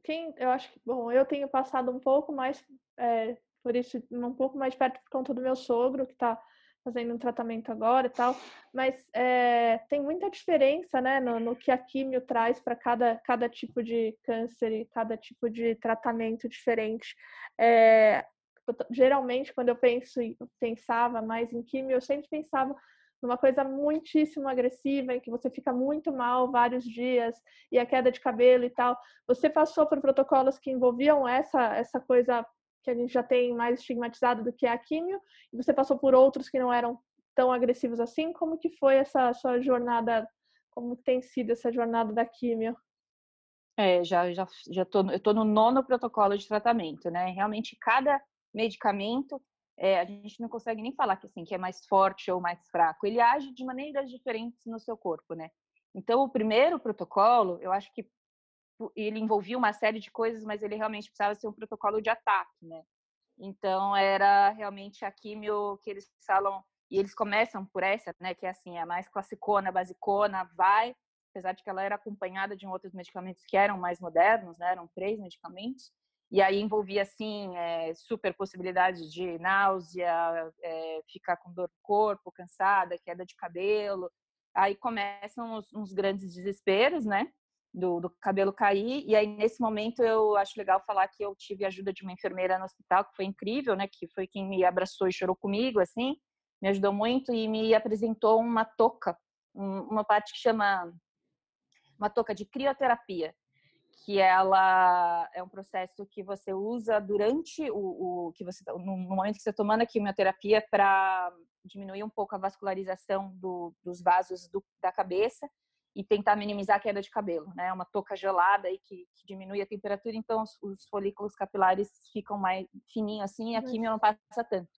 quem, 0.04 0.32
eu 0.36 0.50
acho 0.50 0.70
que, 0.72 0.80
bom, 0.84 1.10
eu 1.10 1.24
tenho 1.24 1.48
passado 1.48 1.90
um 1.90 1.98
pouco 1.98 2.32
mais 2.32 2.62
é, 2.98 3.36
por 3.62 3.76
isso, 3.76 4.02
um 4.10 4.34
pouco 4.34 4.56
mais 4.56 4.74
perto 4.74 5.00
por 5.00 5.10
conta 5.10 5.34
do 5.34 5.42
meu 5.42 5.56
sogro 5.56 6.06
que 6.06 6.12
está 6.12 6.40
fazendo 6.84 7.14
um 7.14 7.18
tratamento 7.18 7.70
agora 7.70 8.06
e 8.06 8.10
tal, 8.10 8.34
mas 8.72 8.94
é, 9.12 9.78
tem 9.88 10.02
muita 10.02 10.30
diferença, 10.30 11.00
né, 11.00 11.20
no, 11.20 11.38
no 11.38 11.56
que 11.56 11.70
a 11.70 11.78
químio 11.78 12.20
traz 12.20 12.58
para 12.58 12.74
cada, 12.74 13.16
cada 13.24 13.48
tipo 13.48 13.82
de 13.82 14.16
câncer 14.22 14.72
e 14.72 14.84
cada 14.86 15.16
tipo 15.16 15.50
de 15.50 15.74
tratamento 15.76 16.48
diferente. 16.48 17.14
É, 17.58 18.24
geralmente, 18.90 19.52
quando 19.52 19.68
eu 19.68 19.76
penso, 19.76 20.20
pensava 20.58 21.20
mais 21.20 21.52
em 21.52 21.62
químio, 21.62 21.94
eu 21.94 22.00
sempre 22.00 22.28
pensava 22.28 22.74
numa 23.22 23.36
coisa 23.36 23.62
muitíssimo 23.62 24.48
agressiva, 24.48 25.14
em 25.14 25.20
que 25.20 25.30
você 25.30 25.50
fica 25.50 25.72
muito 25.72 26.10
mal 26.10 26.50
vários 26.50 26.84
dias 26.84 27.36
e 27.70 27.78
a 27.78 27.84
queda 27.84 28.10
de 28.10 28.20
cabelo 28.20 28.64
e 28.64 28.70
tal. 28.70 28.98
Você 29.26 29.50
passou 29.50 29.86
por 29.86 30.00
protocolos 30.00 30.58
que 30.58 30.70
envolviam 30.70 31.28
essa 31.28 31.76
essa 31.76 32.00
coisa 32.00 32.46
que 32.82 32.90
a 32.90 32.94
gente 32.94 33.12
já 33.12 33.22
tem 33.22 33.54
mais 33.54 33.80
estigmatizado 33.80 34.42
do 34.42 34.52
que 34.52 34.66
a 34.66 34.76
químio, 34.78 35.20
e 35.52 35.56
você 35.56 35.72
passou 35.72 35.98
por 35.98 36.14
outros 36.14 36.48
que 36.48 36.58
não 36.58 36.72
eram 36.72 36.98
tão 37.34 37.52
agressivos 37.52 38.00
assim. 38.00 38.32
Como 38.32 38.58
que 38.58 38.70
foi 38.70 38.96
essa 38.96 39.32
sua 39.34 39.60
jornada? 39.60 40.28
Como 40.70 40.96
tem 40.96 41.22
sido 41.22 41.52
essa 41.52 41.72
jornada 41.72 42.12
da 42.12 42.24
químio? 42.24 42.76
É, 43.76 44.04
já 44.04 44.32
já 44.32 44.46
já 44.70 44.84
tô, 44.84 45.10
eu 45.10 45.20
tô 45.20 45.32
no 45.32 45.44
nono 45.44 45.84
protocolo 45.84 46.36
de 46.36 46.46
tratamento, 46.46 47.10
né? 47.10 47.26
Realmente 47.30 47.76
cada 47.80 48.22
medicamento 48.52 49.40
é, 49.78 49.98
a 49.98 50.04
gente 50.04 50.40
não 50.40 50.48
consegue 50.48 50.82
nem 50.82 50.92
falar 50.92 51.16
que 51.16 51.26
assim 51.26 51.44
que 51.44 51.54
é 51.54 51.58
mais 51.58 51.86
forte 51.86 52.30
ou 52.30 52.40
mais 52.40 52.60
fraco. 52.68 53.06
Ele 53.06 53.20
age 53.20 53.52
de 53.54 53.64
maneiras 53.64 54.10
diferentes 54.10 54.66
no 54.66 54.78
seu 54.78 54.96
corpo, 54.96 55.34
né? 55.34 55.50
Então 55.94 56.22
o 56.22 56.28
primeiro 56.28 56.78
protocolo, 56.78 57.58
eu 57.62 57.72
acho 57.72 57.92
que 57.94 58.06
ele 58.96 59.18
envolvia 59.18 59.58
uma 59.58 59.72
série 59.72 60.00
de 60.00 60.10
coisas, 60.10 60.44
mas 60.44 60.62
ele 60.62 60.76
realmente 60.76 61.08
precisava 61.10 61.34
ser 61.34 61.48
um 61.48 61.52
protocolo 61.52 62.00
de 62.00 62.08
ataque, 62.08 62.64
né? 62.64 62.82
Então 63.38 63.96
era 63.96 64.50
realmente 64.50 65.04
a 65.04 65.10
químio 65.10 65.78
que 65.78 65.90
eles 65.90 66.10
falam 66.26 66.62
e 66.90 66.98
eles 66.98 67.14
começam 67.14 67.64
por 67.66 67.82
essa, 67.82 68.14
né? 68.20 68.34
Que 68.34 68.46
é 68.46 68.50
assim, 68.50 68.78
a 68.78 68.86
mais 68.86 69.08
classicona, 69.08 69.72
basicona, 69.72 70.44
vai, 70.56 70.94
apesar 71.30 71.52
de 71.52 71.62
que 71.62 71.70
ela 71.70 71.82
era 71.82 71.94
acompanhada 71.94 72.56
de 72.56 72.66
outros 72.66 72.92
medicamentos 72.92 73.44
que 73.46 73.56
eram 73.56 73.78
mais 73.78 74.00
modernos, 74.00 74.58
né? 74.58 74.72
Eram 74.72 74.88
três 74.88 75.18
medicamentos 75.18 75.92
e 76.30 76.40
aí 76.40 76.60
envolvia 76.60 77.02
assim 77.02 77.56
é, 77.56 77.92
super 77.94 78.32
possibilidades 78.34 79.12
de 79.12 79.36
náusea, 79.38 80.52
é, 80.62 81.00
ficar 81.10 81.36
com 81.36 81.52
dor 81.52 81.68
no 81.68 81.80
corpo, 81.82 82.30
cansada, 82.30 82.96
queda 82.98 83.26
de 83.26 83.34
cabelo. 83.34 84.10
Aí 84.54 84.76
começam 84.76 85.54
os, 85.56 85.72
uns 85.74 85.92
grandes 85.92 86.32
desesperos, 86.32 87.04
né? 87.04 87.32
Do, 87.72 88.00
do, 88.00 88.10
cabelo 88.20 88.52
cair. 88.52 89.04
E 89.06 89.14
aí, 89.14 89.26
nesse 89.26 89.60
momento, 89.60 90.02
eu 90.02 90.36
acho 90.36 90.58
legal 90.58 90.82
falar 90.86 91.08
que 91.08 91.24
eu 91.24 91.34
tive 91.36 91.64
a 91.64 91.68
ajuda 91.68 91.92
de 91.92 92.02
uma 92.02 92.12
enfermeira 92.12 92.58
no 92.58 92.64
hospital, 92.64 93.04
que 93.04 93.14
foi 93.14 93.24
incrível, 93.24 93.76
né? 93.76 93.86
Que 93.86 94.08
foi 94.08 94.26
quem 94.26 94.48
me 94.48 94.64
abraçou 94.64 95.08
e 95.08 95.12
chorou 95.12 95.36
comigo, 95.36 95.80
assim, 95.80 96.16
me 96.60 96.68
ajudou 96.68 96.92
muito 96.92 97.32
e 97.32 97.48
me 97.48 97.74
apresentou 97.74 98.40
uma 98.40 98.64
touca, 98.64 99.16
uma 99.54 100.04
parte 100.04 100.32
que 100.32 100.38
chama 100.38 100.92
uma 101.98 102.10
touca 102.10 102.34
de 102.34 102.44
crioterapia, 102.44 103.34
que 104.04 104.18
ela 104.18 105.28
é 105.34 105.42
um 105.42 105.48
processo 105.48 106.06
que 106.06 106.22
você 106.22 106.52
usa 106.52 106.98
durante 106.98 107.70
o, 107.70 108.28
o 108.28 108.32
que 108.32 108.44
você 108.44 108.64
tá, 108.64 108.72
no, 108.72 108.96
momento 108.96 109.36
que 109.36 109.42
você 109.42 109.50
está 109.50 109.62
tomando 109.62 109.82
a 109.82 109.86
quimioterapia 109.86 110.64
para 110.70 111.32
diminuir 111.64 112.02
um 112.02 112.08
pouco 112.08 112.34
a 112.34 112.38
vascularização 112.38 113.32
do, 113.34 113.74
dos 113.84 114.00
vasos 114.00 114.48
do, 114.48 114.64
da 114.80 114.90
cabeça 114.90 115.48
e 115.94 116.04
tentar 116.04 116.36
minimizar 116.36 116.76
a 116.76 116.80
queda 116.80 117.02
de 117.02 117.10
cabelo, 117.10 117.52
né? 117.54 117.72
Uma 117.72 117.84
touca 117.84 118.14
gelada 118.14 118.68
aí 118.68 118.78
que, 118.78 119.06
que 119.16 119.26
diminui 119.26 119.60
a 119.60 119.66
temperatura, 119.66 120.16
então 120.16 120.42
os, 120.42 120.56
os, 120.62 120.86
folículos 120.88 121.34
capilares 121.34 121.90
ficam 122.12 122.38
mais 122.38 122.66
fininhos 122.92 123.24
assim, 123.24 123.52
e 123.52 123.56
a 123.56 123.62
quimio 123.62 123.90
não 123.90 123.98
passa 123.98 124.44
tanto. 124.48 124.70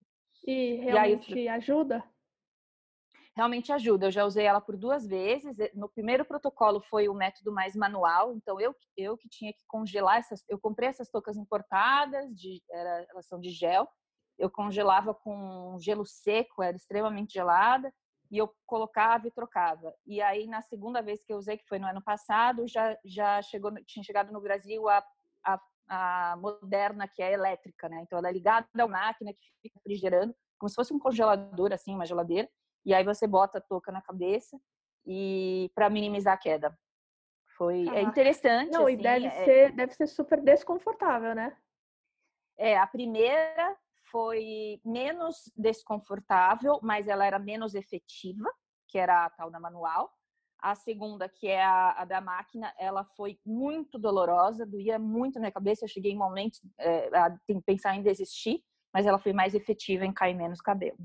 E 0.46 0.76
realmente 0.76 1.34
e 1.34 1.40
aí, 1.40 1.48
ajuda? 1.48 2.02
realmente 3.34 3.72
ajuda. 3.72 4.06
Eu 4.06 4.10
já 4.10 4.24
usei 4.24 4.44
ela 4.44 4.60
por 4.60 4.76
duas 4.76 5.06
vezes. 5.06 5.56
No 5.74 5.88
primeiro 5.88 6.24
protocolo 6.24 6.80
foi 6.80 7.08
o 7.08 7.14
método 7.14 7.52
mais 7.52 7.74
manual, 7.74 8.34
então 8.34 8.60
eu, 8.60 8.74
eu 8.96 9.16
que 9.16 9.28
tinha 9.28 9.52
que 9.52 9.64
congelar 9.66 10.18
essas. 10.18 10.44
Eu 10.48 10.58
comprei 10.58 10.88
essas 10.88 11.10
toucas 11.10 11.36
importadas, 11.36 12.34
de, 12.34 12.62
era, 12.70 13.06
elas 13.10 13.26
são 13.26 13.40
de 13.40 13.50
gel. 13.50 13.88
Eu 14.38 14.50
congelava 14.50 15.14
com 15.14 15.76
gelo 15.78 16.04
seco, 16.04 16.62
era 16.62 16.76
extremamente 16.76 17.34
gelada, 17.34 17.92
e 18.32 18.38
eu 18.38 18.52
colocava 18.66 19.28
e 19.28 19.30
trocava. 19.30 19.94
E 20.06 20.20
aí, 20.20 20.46
na 20.46 20.62
segunda 20.62 21.00
vez 21.00 21.22
que 21.22 21.32
eu 21.32 21.36
usei, 21.36 21.58
que 21.58 21.68
foi 21.68 21.78
no 21.78 21.86
ano 21.86 22.02
passado, 22.02 22.66
já, 22.66 22.98
já 23.04 23.40
chegou, 23.42 23.70
tinha 23.86 24.02
chegado 24.02 24.32
no 24.32 24.40
Brasil 24.40 24.88
a, 24.88 25.04
a, 25.44 25.60
a 25.88 26.36
moderna, 26.38 27.06
que 27.06 27.22
é 27.22 27.32
elétrica, 27.32 27.88
né? 27.88 28.00
Então, 28.02 28.18
ela 28.18 28.30
é 28.30 28.32
ligada 28.32 28.66
à 28.76 28.88
máquina 28.88 29.32
que 29.32 29.52
fica 29.60 29.78
refrigerando, 29.78 30.34
como 30.58 30.68
se 30.68 30.74
fosse 30.74 30.94
um 30.94 30.98
congelador, 30.98 31.72
assim, 31.72 31.94
uma 31.94 32.06
geladeira 32.06 32.48
e 32.84 32.92
aí 32.92 33.04
você 33.04 33.26
bota 33.26 33.58
a 33.58 33.60
touca 33.60 33.92
na 33.92 34.02
cabeça 34.02 34.58
e 35.06 35.70
para 35.74 35.88
minimizar 35.88 36.34
a 36.34 36.38
queda. 36.38 36.76
Foi 37.56 37.86
é 37.88 38.02
interessante. 38.02 38.72
Não, 38.72 38.86
assim, 38.86 38.94
e 38.94 38.96
deve 38.96 39.26
é... 39.26 39.44
ser 39.44 39.72
deve 39.72 39.92
ser 39.94 40.06
super 40.06 40.40
desconfortável, 40.40 41.34
né? 41.34 41.56
É, 42.56 42.78
a 42.78 42.86
primeira 42.86 43.76
foi 44.12 44.80
menos 44.84 45.50
desconfortável, 45.56 46.78
mas 46.82 47.08
ela 47.08 47.26
era 47.26 47.38
menos 47.38 47.74
efetiva, 47.74 48.48
que 48.86 48.98
era 48.98 49.24
a 49.24 49.30
tal 49.30 49.50
da 49.50 49.58
manual. 49.58 50.12
A 50.60 50.76
segunda, 50.76 51.28
que 51.28 51.48
é 51.48 51.64
a, 51.64 52.02
a, 52.02 52.04
da 52.04 52.20
máquina, 52.20 52.72
ela 52.78 53.04
foi 53.16 53.40
muito 53.44 53.98
dolorosa, 53.98 54.64
doía 54.64 54.98
muito 54.98 55.34
na 55.36 55.40
minha 55.40 55.52
cabeça. 55.52 55.84
Eu 55.84 55.88
cheguei 55.88 56.12
em 56.12 56.16
momentos 56.16 56.60
é, 56.78 57.08
a 57.16 57.36
pensar 57.66 57.96
em 57.96 58.02
desistir, 58.02 58.62
mas 58.92 59.06
ela 59.06 59.18
foi 59.18 59.32
mais 59.32 59.54
efetiva 59.54 60.04
em 60.04 60.12
cair 60.12 60.34
menos 60.34 60.60
cabelo. 60.60 60.98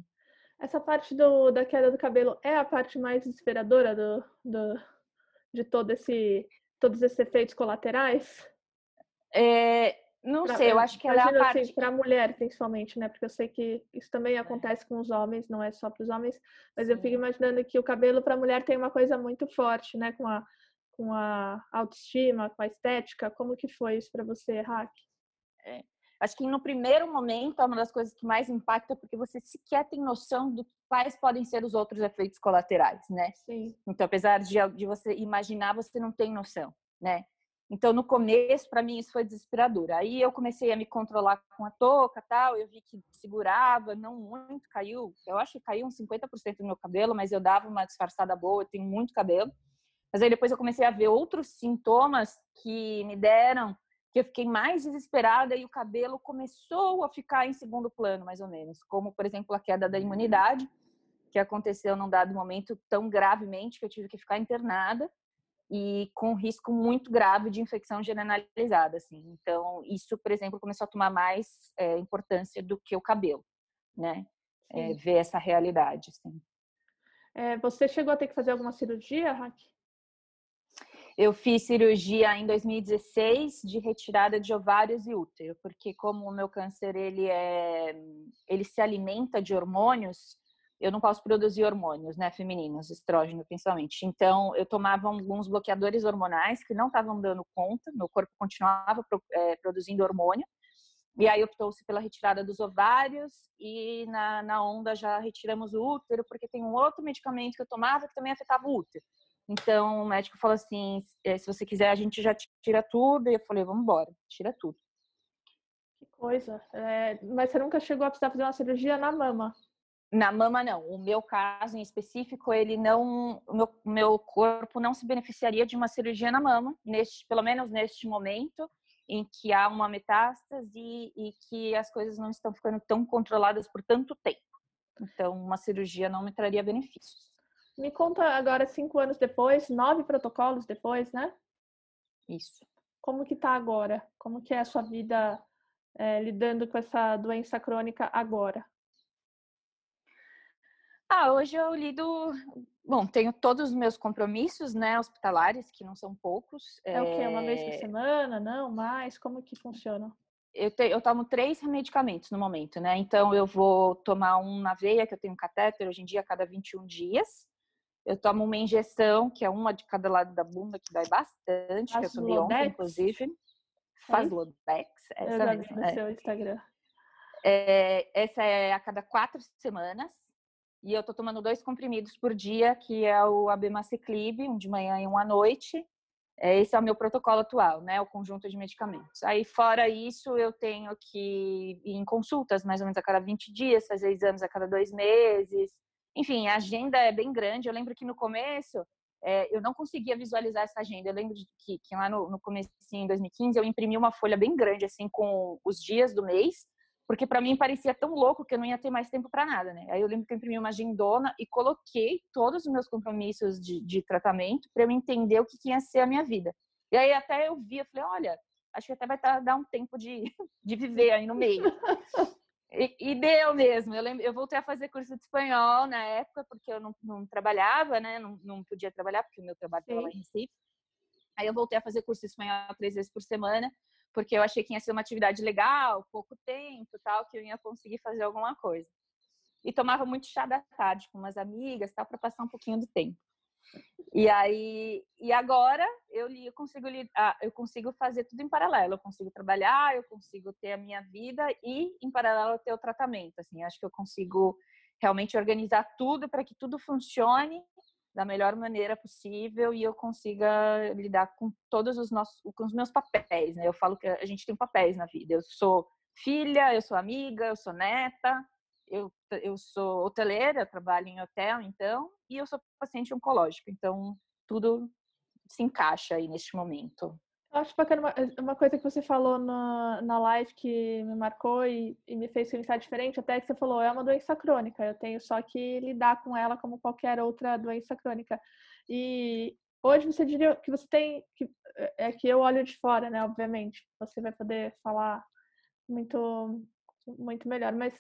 Essa 0.59 0.79
parte 0.79 1.15
do, 1.15 1.49
da 1.49 1.65
queda 1.65 1.89
do 1.89 1.97
cabelo 1.97 2.37
é 2.43 2.57
a 2.57 2.65
parte 2.65 2.99
mais 2.99 3.23
desesperadora 3.23 3.95
do, 3.95 4.23
do, 4.43 4.79
de 5.53 5.63
todo 5.63 5.91
esse, 5.91 6.47
todos 6.79 7.01
esses 7.01 7.17
efeitos 7.17 7.55
colaterais? 7.55 8.45
É, 9.33 9.95
não 10.27 10.43
pra, 10.43 10.57
sei, 10.57 10.71
eu 10.71 10.77
acho 10.77 10.99
que 10.99 11.07
ela 11.07 11.21
é 11.21 11.21
a 11.21 11.25
assim, 11.25 11.37
parte... 11.39 11.59
Assim, 11.59 11.73
para 11.73 11.87
a 11.87 11.91
mulher, 11.91 12.35
principalmente, 12.35 12.99
né? 12.99 13.07
Porque 13.07 13.23
eu 13.23 13.29
sei 13.29 13.47
que 13.47 13.81
isso 13.93 14.11
também 14.11 14.37
acontece 14.37 14.85
com 14.85 14.99
os 14.99 15.09
homens, 15.09 15.47
não 15.47 15.63
é 15.63 15.71
só 15.71 15.89
para 15.89 16.03
os 16.03 16.09
homens. 16.09 16.37
Mas 16.75 16.87
Sim. 16.87 16.93
eu 16.93 16.99
fico 16.99 17.15
imaginando 17.15 17.63
que 17.63 17.79
o 17.79 17.83
cabelo 17.83 18.21
para 18.21 18.33
a 18.33 18.37
mulher 18.37 18.65
tem 18.65 18.75
uma 18.75 18.91
coisa 18.91 19.17
muito 19.17 19.47
forte, 19.47 19.97
né? 19.97 20.11
Com 20.11 20.27
a, 20.27 20.45
com 20.91 21.13
a 21.13 21.63
autoestima, 21.71 22.49
com 22.49 22.61
a 22.61 22.67
estética. 22.67 23.31
Como 23.31 23.55
que 23.55 23.69
foi 23.69 23.97
isso 23.97 24.11
para 24.11 24.23
você, 24.23 24.59
Hack? 24.59 24.91
É. 25.65 25.83
Acho 26.19 26.35
que 26.35 26.45
no 26.45 26.59
primeiro 26.59 27.11
momento 27.11 27.61
é 27.61 27.65
uma 27.65 27.75
das 27.75 27.91
coisas 27.91 28.13
que 28.13 28.25
mais 28.25 28.49
impacta 28.49 28.95
porque 28.95 29.15
você 29.15 29.39
sequer 29.39 29.87
tem 29.87 30.01
noção 30.01 30.51
do 30.51 30.67
quais 30.89 31.15
podem 31.15 31.45
ser 31.45 31.63
os 31.63 31.73
outros 31.73 32.01
efeitos 32.01 32.39
colaterais, 32.39 33.01
né? 33.09 33.31
Sim. 33.45 33.75
Então, 33.85 34.05
apesar 34.05 34.39
de, 34.39 34.55
de 34.75 34.85
você 34.85 35.13
imaginar, 35.13 35.75
você 35.75 35.99
não 35.99 36.11
tem 36.11 36.33
noção, 36.33 36.73
né? 36.99 37.23
Então, 37.69 37.91
no 37.91 38.03
começo, 38.03 38.69
para 38.69 38.81
mim, 38.81 38.97
isso 38.97 39.11
foi 39.11 39.25
desesperador. 39.25 39.91
Aí 39.91 40.21
eu 40.21 40.31
comecei 40.31 40.71
a 40.71 40.75
me 40.75 40.85
controlar 40.85 41.41
com 41.57 41.65
a 41.65 41.71
touca 41.71 42.23
tal, 42.29 42.55
eu 42.55 42.67
vi 42.67 42.81
que 42.81 43.03
segurava, 43.11 43.93
não 43.93 44.15
muito, 44.15 44.69
caiu, 44.69 45.13
eu 45.27 45.37
acho 45.37 45.53
que 45.53 45.59
caiu 45.59 45.85
uns 45.85 45.97
50% 45.97 46.57
do 46.57 46.65
meu 46.65 46.77
cabelo, 46.77 47.13
mas 47.13 47.31
eu 47.31 47.41
dava 47.41 47.67
uma 47.67 47.85
disfarçada 47.85 48.35
boa, 48.35 48.63
eu 48.63 48.67
tenho 48.67 48.85
muito 48.85 49.13
cabelo. 49.13 49.51
Mas 50.13 50.21
aí 50.21 50.29
depois 50.29 50.51
eu 50.51 50.57
comecei 50.57 50.85
a 50.85 50.91
ver 50.91 51.09
outros 51.09 51.47
sintomas 51.47 52.39
que 52.61 53.03
me 53.03 53.17
deram 53.17 53.75
que 54.13 54.19
eu 54.19 54.23
fiquei 54.23 54.45
mais 54.45 54.83
desesperada 54.83 55.53
e 55.53 55.65
o 55.65 55.69
cabelo 55.69 56.17
começou 56.17 57.03
a 57.03 57.09
ficar 57.09 57.45
em 57.45 57.53
segundo 57.53 57.89
plano, 57.89 58.23
mais 58.23 58.39
ou 58.39 58.47
menos, 58.47 58.81
como, 58.83 59.11
por 59.11 59.25
exemplo, 59.25 59.53
a 59.53 59.59
queda 59.59 59.89
da 59.89 59.99
imunidade, 59.99 60.67
que 61.29 61.37
aconteceu 61.37 61.97
num 61.97 62.09
dado 62.09 62.33
momento 62.33 62.79
tão 62.89 63.09
gravemente 63.09 63.77
que 63.77 63.85
eu 63.85 63.89
tive 63.89 64.07
que 64.07 64.17
ficar 64.17 64.37
internada 64.37 65.11
e 65.69 66.09
com 66.13 66.33
risco 66.33 66.71
muito 66.71 67.11
grave 67.11 67.49
de 67.49 67.61
infecção 67.61 68.01
generalizada, 68.01 68.97
assim. 68.97 69.21
Então, 69.27 69.81
isso, 69.85 70.17
por 70.17 70.31
exemplo, 70.31 70.59
começou 70.59 70.85
a 70.85 70.89
tomar 70.89 71.09
mais 71.09 71.47
é, 71.77 71.97
importância 71.97 72.63
do 72.63 72.77
que 72.77 72.95
o 72.95 73.01
cabelo, 73.01 73.45
né? 73.95 74.25
É, 74.69 74.93
ver 74.93 75.13
essa 75.13 75.37
realidade, 75.37 76.09
assim. 76.09 76.41
É, 77.33 77.57
você 77.57 77.87
chegou 77.87 78.13
a 78.13 78.17
ter 78.17 78.27
que 78.27 78.33
fazer 78.33 78.51
alguma 78.51 78.71
cirurgia, 78.71 79.31
Raquel? 79.31 79.71
Eu 81.17 81.33
fiz 81.33 81.65
cirurgia 81.65 82.37
em 82.37 82.45
2016 82.45 83.61
de 83.63 83.79
retirada 83.79 84.39
de 84.39 84.53
ovários 84.53 85.07
e 85.07 85.15
útero, 85.15 85.55
porque 85.63 85.91
como 85.93 86.29
o 86.29 86.31
meu 86.31 86.47
câncer 86.47 86.95
ele 86.95 87.25
é, 87.25 87.95
ele 88.47 88.63
se 88.63 88.79
alimenta 88.79 89.41
de 89.41 89.55
hormônios, 89.55 90.37
eu 90.79 90.91
não 90.91 90.99
posso 90.99 91.23
produzir 91.23 91.63
hormônios, 91.63 92.17
né, 92.17 92.29
femininos, 92.31 92.89
estrógeno 92.89 93.43
principalmente. 93.45 94.05
Então, 94.05 94.55
eu 94.55 94.65
tomava 94.65 95.07
alguns 95.07 95.47
bloqueadores 95.47 96.03
hormonais 96.03 96.63
que 96.63 96.73
não 96.73 96.87
estavam 96.87 97.19
dando 97.19 97.45
conta, 97.55 97.91
meu 97.93 98.07
corpo 98.07 98.31
continuava 98.37 99.03
é, 99.31 99.55
produzindo 99.57 100.03
hormônio. 100.03 100.45
E 101.19 101.27
aí 101.27 101.43
optou-se 101.43 101.83
pela 101.83 101.99
retirada 101.99 102.43
dos 102.43 102.59
ovários 102.59 103.33
e 103.59 104.05
na, 104.05 104.43
na 104.43 104.63
onda 104.63 104.95
já 104.95 105.17
retiramos 105.17 105.73
o 105.73 105.81
útero, 105.81 106.23
porque 106.29 106.47
tem 106.47 106.63
um 106.63 106.73
outro 106.73 107.03
medicamento 107.03 107.55
que 107.55 107.61
eu 107.63 107.67
tomava 107.67 108.07
que 108.07 108.13
também 108.13 108.31
afetava 108.31 108.67
o 108.67 108.77
útero. 108.77 109.03
Então, 109.49 110.03
o 110.03 110.05
médico 110.05 110.37
falou 110.37 110.53
assim: 110.53 110.99
eh, 111.23 111.37
se 111.37 111.47
você 111.47 111.65
quiser, 111.65 111.89
a 111.89 111.95
gente 111.95 112.21
já 112.21 112.35
tira 112.61 112.83
tudo. 112.83 113.29
E 113.29 113.35
eu 113.35 113.39
falei: 113.47 113.63
vamos 113.63 113.81
embora, 113.81 114.11
tira 114.29 114.53
tudo. 114.59 114.77
Que 115.97 116.05
coisa. 116.11 116.61
É, 116.73 117.19
mas 117.23 117.49
você 117.49 117.59
nunca 117.59 117.79
chegou 117.79 118.05
a 118.05 118.09
precisar 118.09 118.29
fazer 118.29 118.43
uma 118.43 118.53
cirurgia 118.53 118.97
na 118.97 119.11
mama? 119.11 119.55
Na 120.11 120.31
mama, 120.31 120.63
não. 120.63 120.87
O 120.87 120.97
meu 120.97 121.21
caso 121.21 121.77
em 121.77 121.81
específico, 121.81 122.53
ele 122.53 122.77
não. 122.77 123.41
O 123.45 123.53
meu, 123.53 123.81
meu 123.85 124.19
corpo 124.19 124.79
não 124.79 124.93
se 124.93 125.05
beneficiaria 125.05 125.65
de 125.65 125.75
uma 125.75 125.87
cirurgia 125.87 126.31
na 126.31 126.39
mama, 126.39 126.75
neste, 126.85 127.25
pelo 127.27 127.41
menos 127.41 127.69
neste 127.69 128.07
momento 128.07 128.69
em 129.09 129.23
que 129.25 129.53
há 129.53 129.67
uma 129.67 129.87
metástase 129.87 131.13
e 131.15 131.33
que 131.47 131.73
as 131.75 131.89
coisas 131.89 132.17
não 132.17 132.29
estão 132.29 132.53
ficando 132.53 132.79
tão 132.81 133.05
controladas 133.05 133.67
por 133.67 133.81
tanto 133.81 134.15
tempo. 134.15 134.41
Então, 135.01 135.33
uma 135.33 135.57
cirurgia 135.57 136.09
não 136.09 136.23
me 136.23 136.31
traria 136.31 136.63
benefícios. 136.63 137.31
Me 137.77 137.91
conta 137.91 138.23
agora, 138.23 138.65
cinco 138.65 138.99
anos 138.99 139.17
depois, 139.17 139.69
nove 139.69 140.03
protocolos 140.03 140.65
depois, 140.65 141.11
né? 141.11 141.33
Isso. 142.27 142.65
Como 142.99 143.23
que 143.23 143.35
tá 143.35 143.51
agora? 143.51 144.05
Como 144.17 144.41
que 144.41 144.53
é 144.53 144.59
a 144.59 144.65
sua 144.65 144.81
vida 144.81 145.41
é, 145.95 146.21
lidando 146.21 146.67
com 146.67 146.77
essa 146.77 147.15
doença 147.15 147.59
crônica 147.59 148.09
agora? 148.11 148.65
Ah, 151.09 151.31
hoje 151.31 151.55
eu 151.55 151.73
lido. 151.73 152.33
Bom, 152.83 153.05
tenho 153.05 153.31
todos 153.31 153.69
os 153.69 153.75
meus 153.75 153.97
compromissos, 153.97 154.73
né, 154.73 154.99
hospitalares, 154.99 155.69
que 155.71 155.83
não 155.83 155.95
são 155.95 156.13
poucos. 156.15 156.81
É, 156.83 156.93
é... 156.93 157.01
o 157.01 157.05
quê? 157.05 157.27
Uma 157.27 157.41
vez 157.41 157.61
por 157.61 157.73
eh 157.73 157.77
semana? 157.77 158.39
Não? 158.39 158.69
Mais? 158.69 159.17
Como 159.17 159.41
que 159.41 159.55
funciona? 159.55 160.11
Eu, 160.53 160.71
te, 160.71 160.83
eu 160.89 160.99
tomo 160.99 161.23
três 161.23 161.61
medicamentos 161.61 162.31
no 162.31 162.37
momento, 162.37 162.79
né? 162.81 162.97
Então, 162.97 163.33
eu 163.33 163.45
vou 163.45 163.95
tomar 163.95 164.37
um 164.37 164.59
na 164.59 164.73
veia, 164.73 165.05
que 165.05 165.13
eu 165.13 165.17
tenho 165.17 165.33
um 165.33 165.37
catéter 165.37 165.87
hoje 165.87 166.01
em 166.01 166.05
dia, 166.05 166.21
a 166.21 166.23
cada 166.23 166.45
21 166.45 166.85
dias. 166.85 167.45
Eu 168.05 168.17
tomo 168.17 168.43
uma 168.43 168.57
injeção, 168.57 169.29
que 169.29 169.45
é 169.45 169.49
uma 169.49 169.73
de 169.73 169.85
cada 169.85 170.09
lado 170.09 170.33
da 170.33 170.43
bunda, 170.43 170.79
que 170.79 170.93
dói 170.93 171.07
bastante, 171.07 171.93
Faz 171.93 171.99
que 172.11 172.17
eu 172.17 172.21
tomei 172.21 172.37
ontem, 172.37 172.67
inclusive. 172.67 173.29
Faz 174.07 174.31
Lodex, 174.31 174.89
essa 175.15 175.43
eu 175.43 175.57
mesmo. 175.57 175.75
No 175.75 175.83
é. 175.83 175.93
seu 175.93 176.09
Instagram. 176.09 176.57
É, 177.43 178.09
essa 178.13 178.41
é 178.43 178.73
a 178.73 178.79
cada 178.79 179.01
quatro 179.01 179.41
semanas. 179.57 180.26
E 180.87 180.93
eu 180.93 181.03
tô 181.03 181.13
tomando 181.13 181.41
dois 181.41 181.61
comprimidos 181.61 182.15
por 182.15 182.33
dia, 182.33 182.73
que 182.73 183.03
é 183.03 183.21
o 183.25 183.49
Abemaciclib, 183.49 184.47
um 184.47 184.57
de 184.57 184.69
manhã 184.69 184.97
e 185.01 185.05
um 185.05 185.17
à 185.17 185.25
noite. 185.25 185.85
É, 186.39 186.61
esse 186.61 186.77
é 186.77 186.79
o 186.79 186.81
meu 186.81 186.95
protocolo 186.95 187.41
atual, 187.41 187.81
né? 187.81 187.99
O 187.99 188.05
conjunto 188.05 188.47
de 188.47 188.55
medicamentos. 188.55 189.21
Aí, 189.21 189.43
fora 189.43 189.89
isso, 189.89 190.37
eu 190.37 190.53
tenho 190.53 190.95
que 190.95 191.81
ir 191.83 191.91
em 191.97 192.05
consultas 192.05 192.63
mais 192.63 192.79
ou 192.79 192.85
menos 192.85 192.95
a 192.95 193.01
cada 193.01 193.19
20 193.19 193.51
dias, 193.51 193.85
fazer 193.85 194.13
exames 194.13 194.41
a 194.41 194.47
cada 194.47 194.65
dois 194.65 194.89
meses, 194.89 195.75
enfim, 196.15 196.47
a 196.47 196.55
agenda 196.55 196.97
é 196.97 197.11
bem 197.11 197.33
grande. 197.33 197.67
Eu 197.67 197.73
lembro 197.73 197.93
que 197.93 198.05
no 198.05 198.15
começo 198.15 198.81
é, 199.21 199.53
eu 199.53 199.61
não 199.61 199.73
conseguia 199.73 200.15
visualizar 200.15 200.63
essa 200.63 200.79
agenda. 200.79 201.09
Eu 201.09 201.13
lembro 201.13 201.35
que, 201.65 201.79
que 201.79 201.95
lá 201.97 202.07
no, 202.07 202.29
no 202.29 202.39
começo, 202.39 202.69
em 202.93 203.05
2015, 203.07 203.59
eu 203.59 203.65
imprimi 203.65 203.97
uma 203.97 204.13
folha 204.13 204.37
bem 204.37 204.55
grande, 204.55 204.85
assim, 204.85 205.09
com 205.09 205.59
os 205.65 205.83
dias 205.83 206.15
do 206.15 206.23
mês, 206.23 206.65
porque 207.07 207.25
para 207.25 207.39
mim 207.39 207.55
parecia 207.55 207.93
tão 207.93 208.09
louco 208.13 208.43
que 208.43 208.53
eu 208.53 208.59
não 208.59 208.65
ia 208.65 208.77
ter 208.77 208.89
mais 208.89 209.09
tempo 209.09 209.29
para 209.29 209.45
nada, 209.45 209.73
né? 209.73 209.87
Aí 209.89 210.01
eu 210.01 210.07
lembro 210.07 210.25
que 210.25 210.33
eu 210.33 210.37
imprimi 210.37 210.59
uma 210.59 210.69
agendona 210.69 211.33
e 211.39 211.47
coloquei 211.47 212.21
todos 212.33 212.65
os 212.65 212.71
meus 212.71 212.87
compromissos 212.87 213.59
de, 213.61 213.79
de 213.79 214.01
tratamento 214.01 214.69
para 214.73 214.83
eu 214.83 214.91
entender 214.91 215.39
o 215.39 215.45
que, 215.45 215.57
que 215.57 215.69
ia 215.69 215.79
ser 215.79 215.99
a 215.99 216.05
minha 216.05 216.23
vida. 216.23 216.53
E 216.91 216.97
aí 216.97 217.13
até 217.13 217.47
eu 217.47 217.55
vi, 217.55 217.77
eu 217.77 217.85
falei, 217.85 218.05
olha, 218.11 218.39
acho 218.73 218.87
que 218.87 218.93
até 218.93 219.07
vai 219.07 219.17
tá, 219.17 219.39
dar 219.39 219.55
um 219.55 219.63
tempo 219.63 219.97
de, 219.97 220.23
de 220.63 220.75
viver 220.75 221.11
aí 221.11 221.25
no 221.25 221.33
meio. 221.33 221.63
E, 222.69 223.11
e, 223.11 223.15
deu 223.15 223.53
mesmo. 223.53 223.95
Eu, 223.95 224.03
lembro, 224.03 224.23
eu 224.23 224.33
voltei 224.33 224.59
a 224.59 224.63
fazer 224.63 224.89
curso 224.89 225.15
de 225.15 225.21
espanhol 225.21 225.87
na 225.87 226.03
época, 226.03 226.43
porque 226.43 226.71
eu 226.71 226.81
não, 226.81 226.93
não 227.01 227.25
trabalhava, 227.25 227.99
né? 228.01 228.19
Não, 228.19 228.37
não 228.43 228.63
podia 228.65 228.91
trabalhar, 228.91 229.23
porque 229.23 229.39
o 229.39 229.45
meu 229.45 229.55
trabalho 229.55 229.81
estava 229.81 230.01
lá 230.01 230.09
em 230.09 230.17
Recife. 230.17 230.51
Aí 231.37 231.47
eu 231.47 231.53
voltei 231.53 231.77
a 231.77 231.81
fazer 231.81 232.01
curso 232.01 232.21
de 232.21 232.27
espanhol 232.27 232.75
três 232.77 232.95
vezes 232.95 233.11
por 233.11 233.21
semana, 233.21 233.71
porque 234.13 234.37
eu 234.37 234.43
achei 234.43 234.63
que 234.63 234.73
ia 234.73 234.79
ser 234.79 234.91
uma 234.91 235.01
atividade 235.01 235.41
legal, 235.41 236.05
pouco 236.11 236.35
tempo 236.45 236.99
tal, 237.03 237.25
que 237.27 237.37
eu 237.37 237.43
ia 237.43 237.57
conseguir 237.57 237.99
fazer 237.99 238.23
alguma 238.23 238.55
coisa. 238.55 238.87
e 239.63 239.73
tomava 239.73 240.05
muito 240.05 240.27
chá 240.27 240.45
da 240.45 240.61
tarde 240.77 241.09
com 241.11 241.19
umas 241.19 241.37
amigas, 241.37 241.91
tal, 241.93 242.05
para 242.05 242.17
passar 242.17 242.43
um 242.43 242.47
pouquinho 242.47 242.79
do 242.79 242.87
tempo. 242.87 243.17
E 244.13 244.29
aí, 244.29 245.03
e 245.19 245.31
agora 245.31 245.85
eu, 246.09 246.29
eu 246.29 246.53
consigo 246.53 246.87
ah, 247.15 247.37
eu 247.41 247.51
consigo 247.51 247.93
fazer 247.93 248.23
tudo 248.23 248.41
em 248.41 248.49
paralelo. 248.49 248.93
Eu 248.93 248.99
consigo 248.99 249.29
trabalhar, 249.31 249.95
eu 249.95 250.03
consigo 250.03 250.53
ter 250.53 250.71
a 250.73 250.77
minha 250.77 251.01
vida 251.01 251.45
e 251.63 251.91
em 252.01 252.09
paralelo 252.09 252.57
ter 252.59 252.73
o 252.73 252.77
tratamento. 252.77 253.39
Assim, 253.39 253.63
acho 253.63 253.79
que 253.79 253.85
eu 253.85 253.91
consigo 253.91 254.57
realmente 255.01 255.37
organizar 255.37 255.83
tudo 255.97 256.29
para 256.29 256.43
que 256.43 256.55
tudo 256.55 256.79
funcione 256.79 257.61
da 258.17 258.25
melhor 258.25 258.55
maneira 258.55 258.97
possível 258.97 259.71
e 259.71 259.83
eu 259.83 259.93
consiga 259.93 260.91
lidar 260.95 261.35
com 261.35 261.53
todos 261.69 261.99
os 261.99 262.09
nossos 262.09 262.41
com 262.55 262.65
os 262.65 262.73
meus 262.73 262.89
papéis, 262.89 263.55
né? 263.55 263.67
Eu 263.67 263.73
falo 263.73 263.95
que 263.95 264.07
a 264.07 264.25
gente 264.25 264.43
tem 264.43 264.55
papéis 264.55 264.97
na 264.97 265.05
vida. 265.05 265.35
Eu 265.35 265.41
sou 265.43 265.87
filha, 266.15 266.73
eu 266.73 266.81
sou 266.81 266.97
amiga, 266.97 267.45
eu 267.45 267.55
sou 267.55 267.71
neta, 267.71 268.43
eu, 268.87 269.13
eu 269.43 269.55
sou 269.55 270.03
hoteleira, 270.03 270.65
trabalho 270.65 271.07
em 271.07 271.21
hotel, 271.21 271.61
então, 271.61 272.11
e 272.27 272.37
eu 272.37 272.47
sou 272.47 272.59
paciente 272.79 273.13
oncológico, 273.13 273.69
então 273.69 274.17
tudo 274.47 274.89
se 275.47 275.61
encaixa 275.61 276.15
aí 276.15 276.27
neste 276.27 276.55
momento. 276.55 277.15
Acho 277.57 277.73
bacana 277.75 278.01
uma, 278.01 278.13
uma 278.39 278.55
coisa 278.55 278.77
que 278.77 278.83
você 278.83 279.01
falou 279.01 279.39
na, 279.39 280.01
na 280.01 280.19
live 280.19 280.53
que 280.53 281.03
me 281.03 281.15
marcou 281.15 281.65
e, 281.65 281.97
e, 282.07 282.15
me 282.15 282.27
fez 282.27 282.51
pensar 282.51 282.77
diferente, 282.77 283.19
até 283.19 283.39
que 283.39 283.47
você 283.47 283.55
falou, 283.55 283.81
é 283.81 283.91
uma 283.91 284.03
doença 284.03 284.35
crônica, 284.35 284.85
eu 284.85 284.93
tenho 284.93 285.19
só 285.19 285.41
que 285.41 285.79
lidar 285.79 286.23
com 286.23 286.37
ela 286.37 286.55
como 286.55 286.79
qualquer 286.79 287.19
outra 287.19 287.57
doença 287.57 287.95
crônica. 287.95 288.39
E 288.87 289.57
hoje 289.81 290.05
você 290.05 290.23
diria 290.23 290.55
que 290.55 290.69
você 290.69 290.87
tem, 290.87 291.23
que, 291.35 291.49
é 291.97 292.11
que 292.11 292.27
eu 292.27 292.39
olho 292.39 292.63
de 292.63 292.77
fora, 292.77 293.09
né, 293.09 293.23
obviamente, 293.23 293.83
você 293.99 294.21
vai 294.21 294.31
poder 294.31 294.75
falar 294.83 295.25
muito, 295.89 296.61
muito 297.07 297.49
melhor, 297.49 297.73
mas 297.73 297.93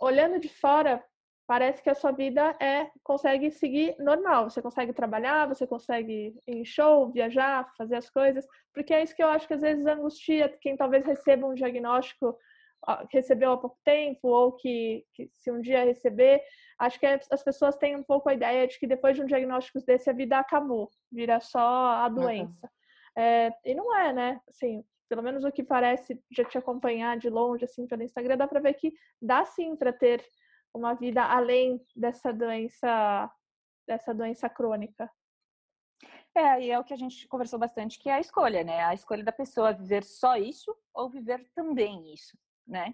olhando 0.00 0.40
de 0.40 0.48
fora, 0.48 1.04
parece 1.46 1.82
que 1.82 1.90
a 1.90 1.94
sua 1.94 2.10
vida 2.10 2.56
é 2.60 2.90
consegue 3.02 3.50
seguir 3.50 3.94
normal. 3.98 4.50
Você 4.50 4.62
consegue 4.62 4.92
trabalhar, 4.92 5.46
você 5.46 5.66
consegue 5.66 6.34
ir 6.46 6.60
em 6.60 6.64
show, 6.64 7.10
viajar, 7.10 7.70
fazer 7.76 7.96
as 7.96 8.08
coisas, 8.08 8.46
porque 8.72 8.94
é 8.94 9.02
isso 9.02 9.14
que 9.14 9.22
eu 9.22 9.28
acho 9.28 9.46
que 9.46 9.54
às 9.54 9.60
vezes 9.60 9.86
angustia 9.86 10.48
quem 10.60 10.76
talvez 10.76 11.04
receba 11.04 11.46
um 11.46 11.54
diagnóstico 11.54 12.36
recebeu 13.10 13.52
há 13.52 13.56
pouco 13.56 13.78
tempo 13.84 14.28
ou 14.28 14.52
que, 14.52 15.04
que, 15.14 15.30
se 15.32 15.50
um 15.50 15.60
dia 15.60 15.84
receber, 15.84 16.42
acho 16.78 16.98
que 17.00 17.06
as 17.06 17.42
pessoas 17.42 17.76
têm 17.76 17.96
um 17.96 18.02
pouco 18.02 18.28
a 18.28 18.34
ideia 18.34 18.66
de 18.66 18.78
que 18.78 18.86
depois 18.86 19.16
de 19.16 19.22
um 19.22 19.26
diagnóstico 19.26 19.80
desse 19.86 20.10
a 20.10 20.12
vida 20.12 20.38
acabou, 20.38 20.90
vira 21.10 21.40
só 21.40 21.58
a 21.60 22.08
doença. 22.08 22.70
Uhum. 23.16 23.22
É, 23.22 23.54
e 23.64 23.74
não 23.74 23.96
é, 23.96 24.12
né? 24.12 24.40
Assim, 24.48 24.84
pelo 25.08 25.22
menos 25.22 25.44
o 25.44 25.52
que 25.52 25.62
parece 25.62 26.20
já 26.30 26.44
te 26.44 26.58
acompanhar 26.58 27.16
de 27.16 27.30
longe, 27.30 27.64
assim, 27.64 27.86
pelo 27.86 28.02
Instagram, 28.02 28.36
dá 28.36 28.46
para 28.46 28.60
ver 28.60 28.74
que 28.74 28.92
dá 29.20 29.44
sim 29.44 29.76
para 29.76 29.92
ter 29.92 30.24
uma 30.74 30.94
vida 30.94 31.22
além 31.22 31.80
dessa 31.94 32.32
doença, 32.32 33.30
dessa 33.86 34.12
doença 34.12 34.48
crônica. 34.48 35.10
É, 36.34 36.60
e 36.60 36.70
é 36.70 36.78
o 36.78 36.84
que 36.84 36.92
a 36.92 36.96
gente 36.96 37.28
conversou 37.28 37.58
bastante, 37.58 37.98
que 37.98 38.08
é 38.08 38.14
a 38.14 38.20
escolha, 38.20 38.64
né? 38.64 38.82
A 38.82 38.92
escolha 38.92 39.22
da 39.22 39.30
pessoa 39.30 39.72
viver 39.72 40.02
só 40.02 40.36
isso 40.36 40.76
ou 40.92 41.08
viver 41.08 41.48
também 41.54 42.12
isso, 42.12 42.36
né? 42.66 42.92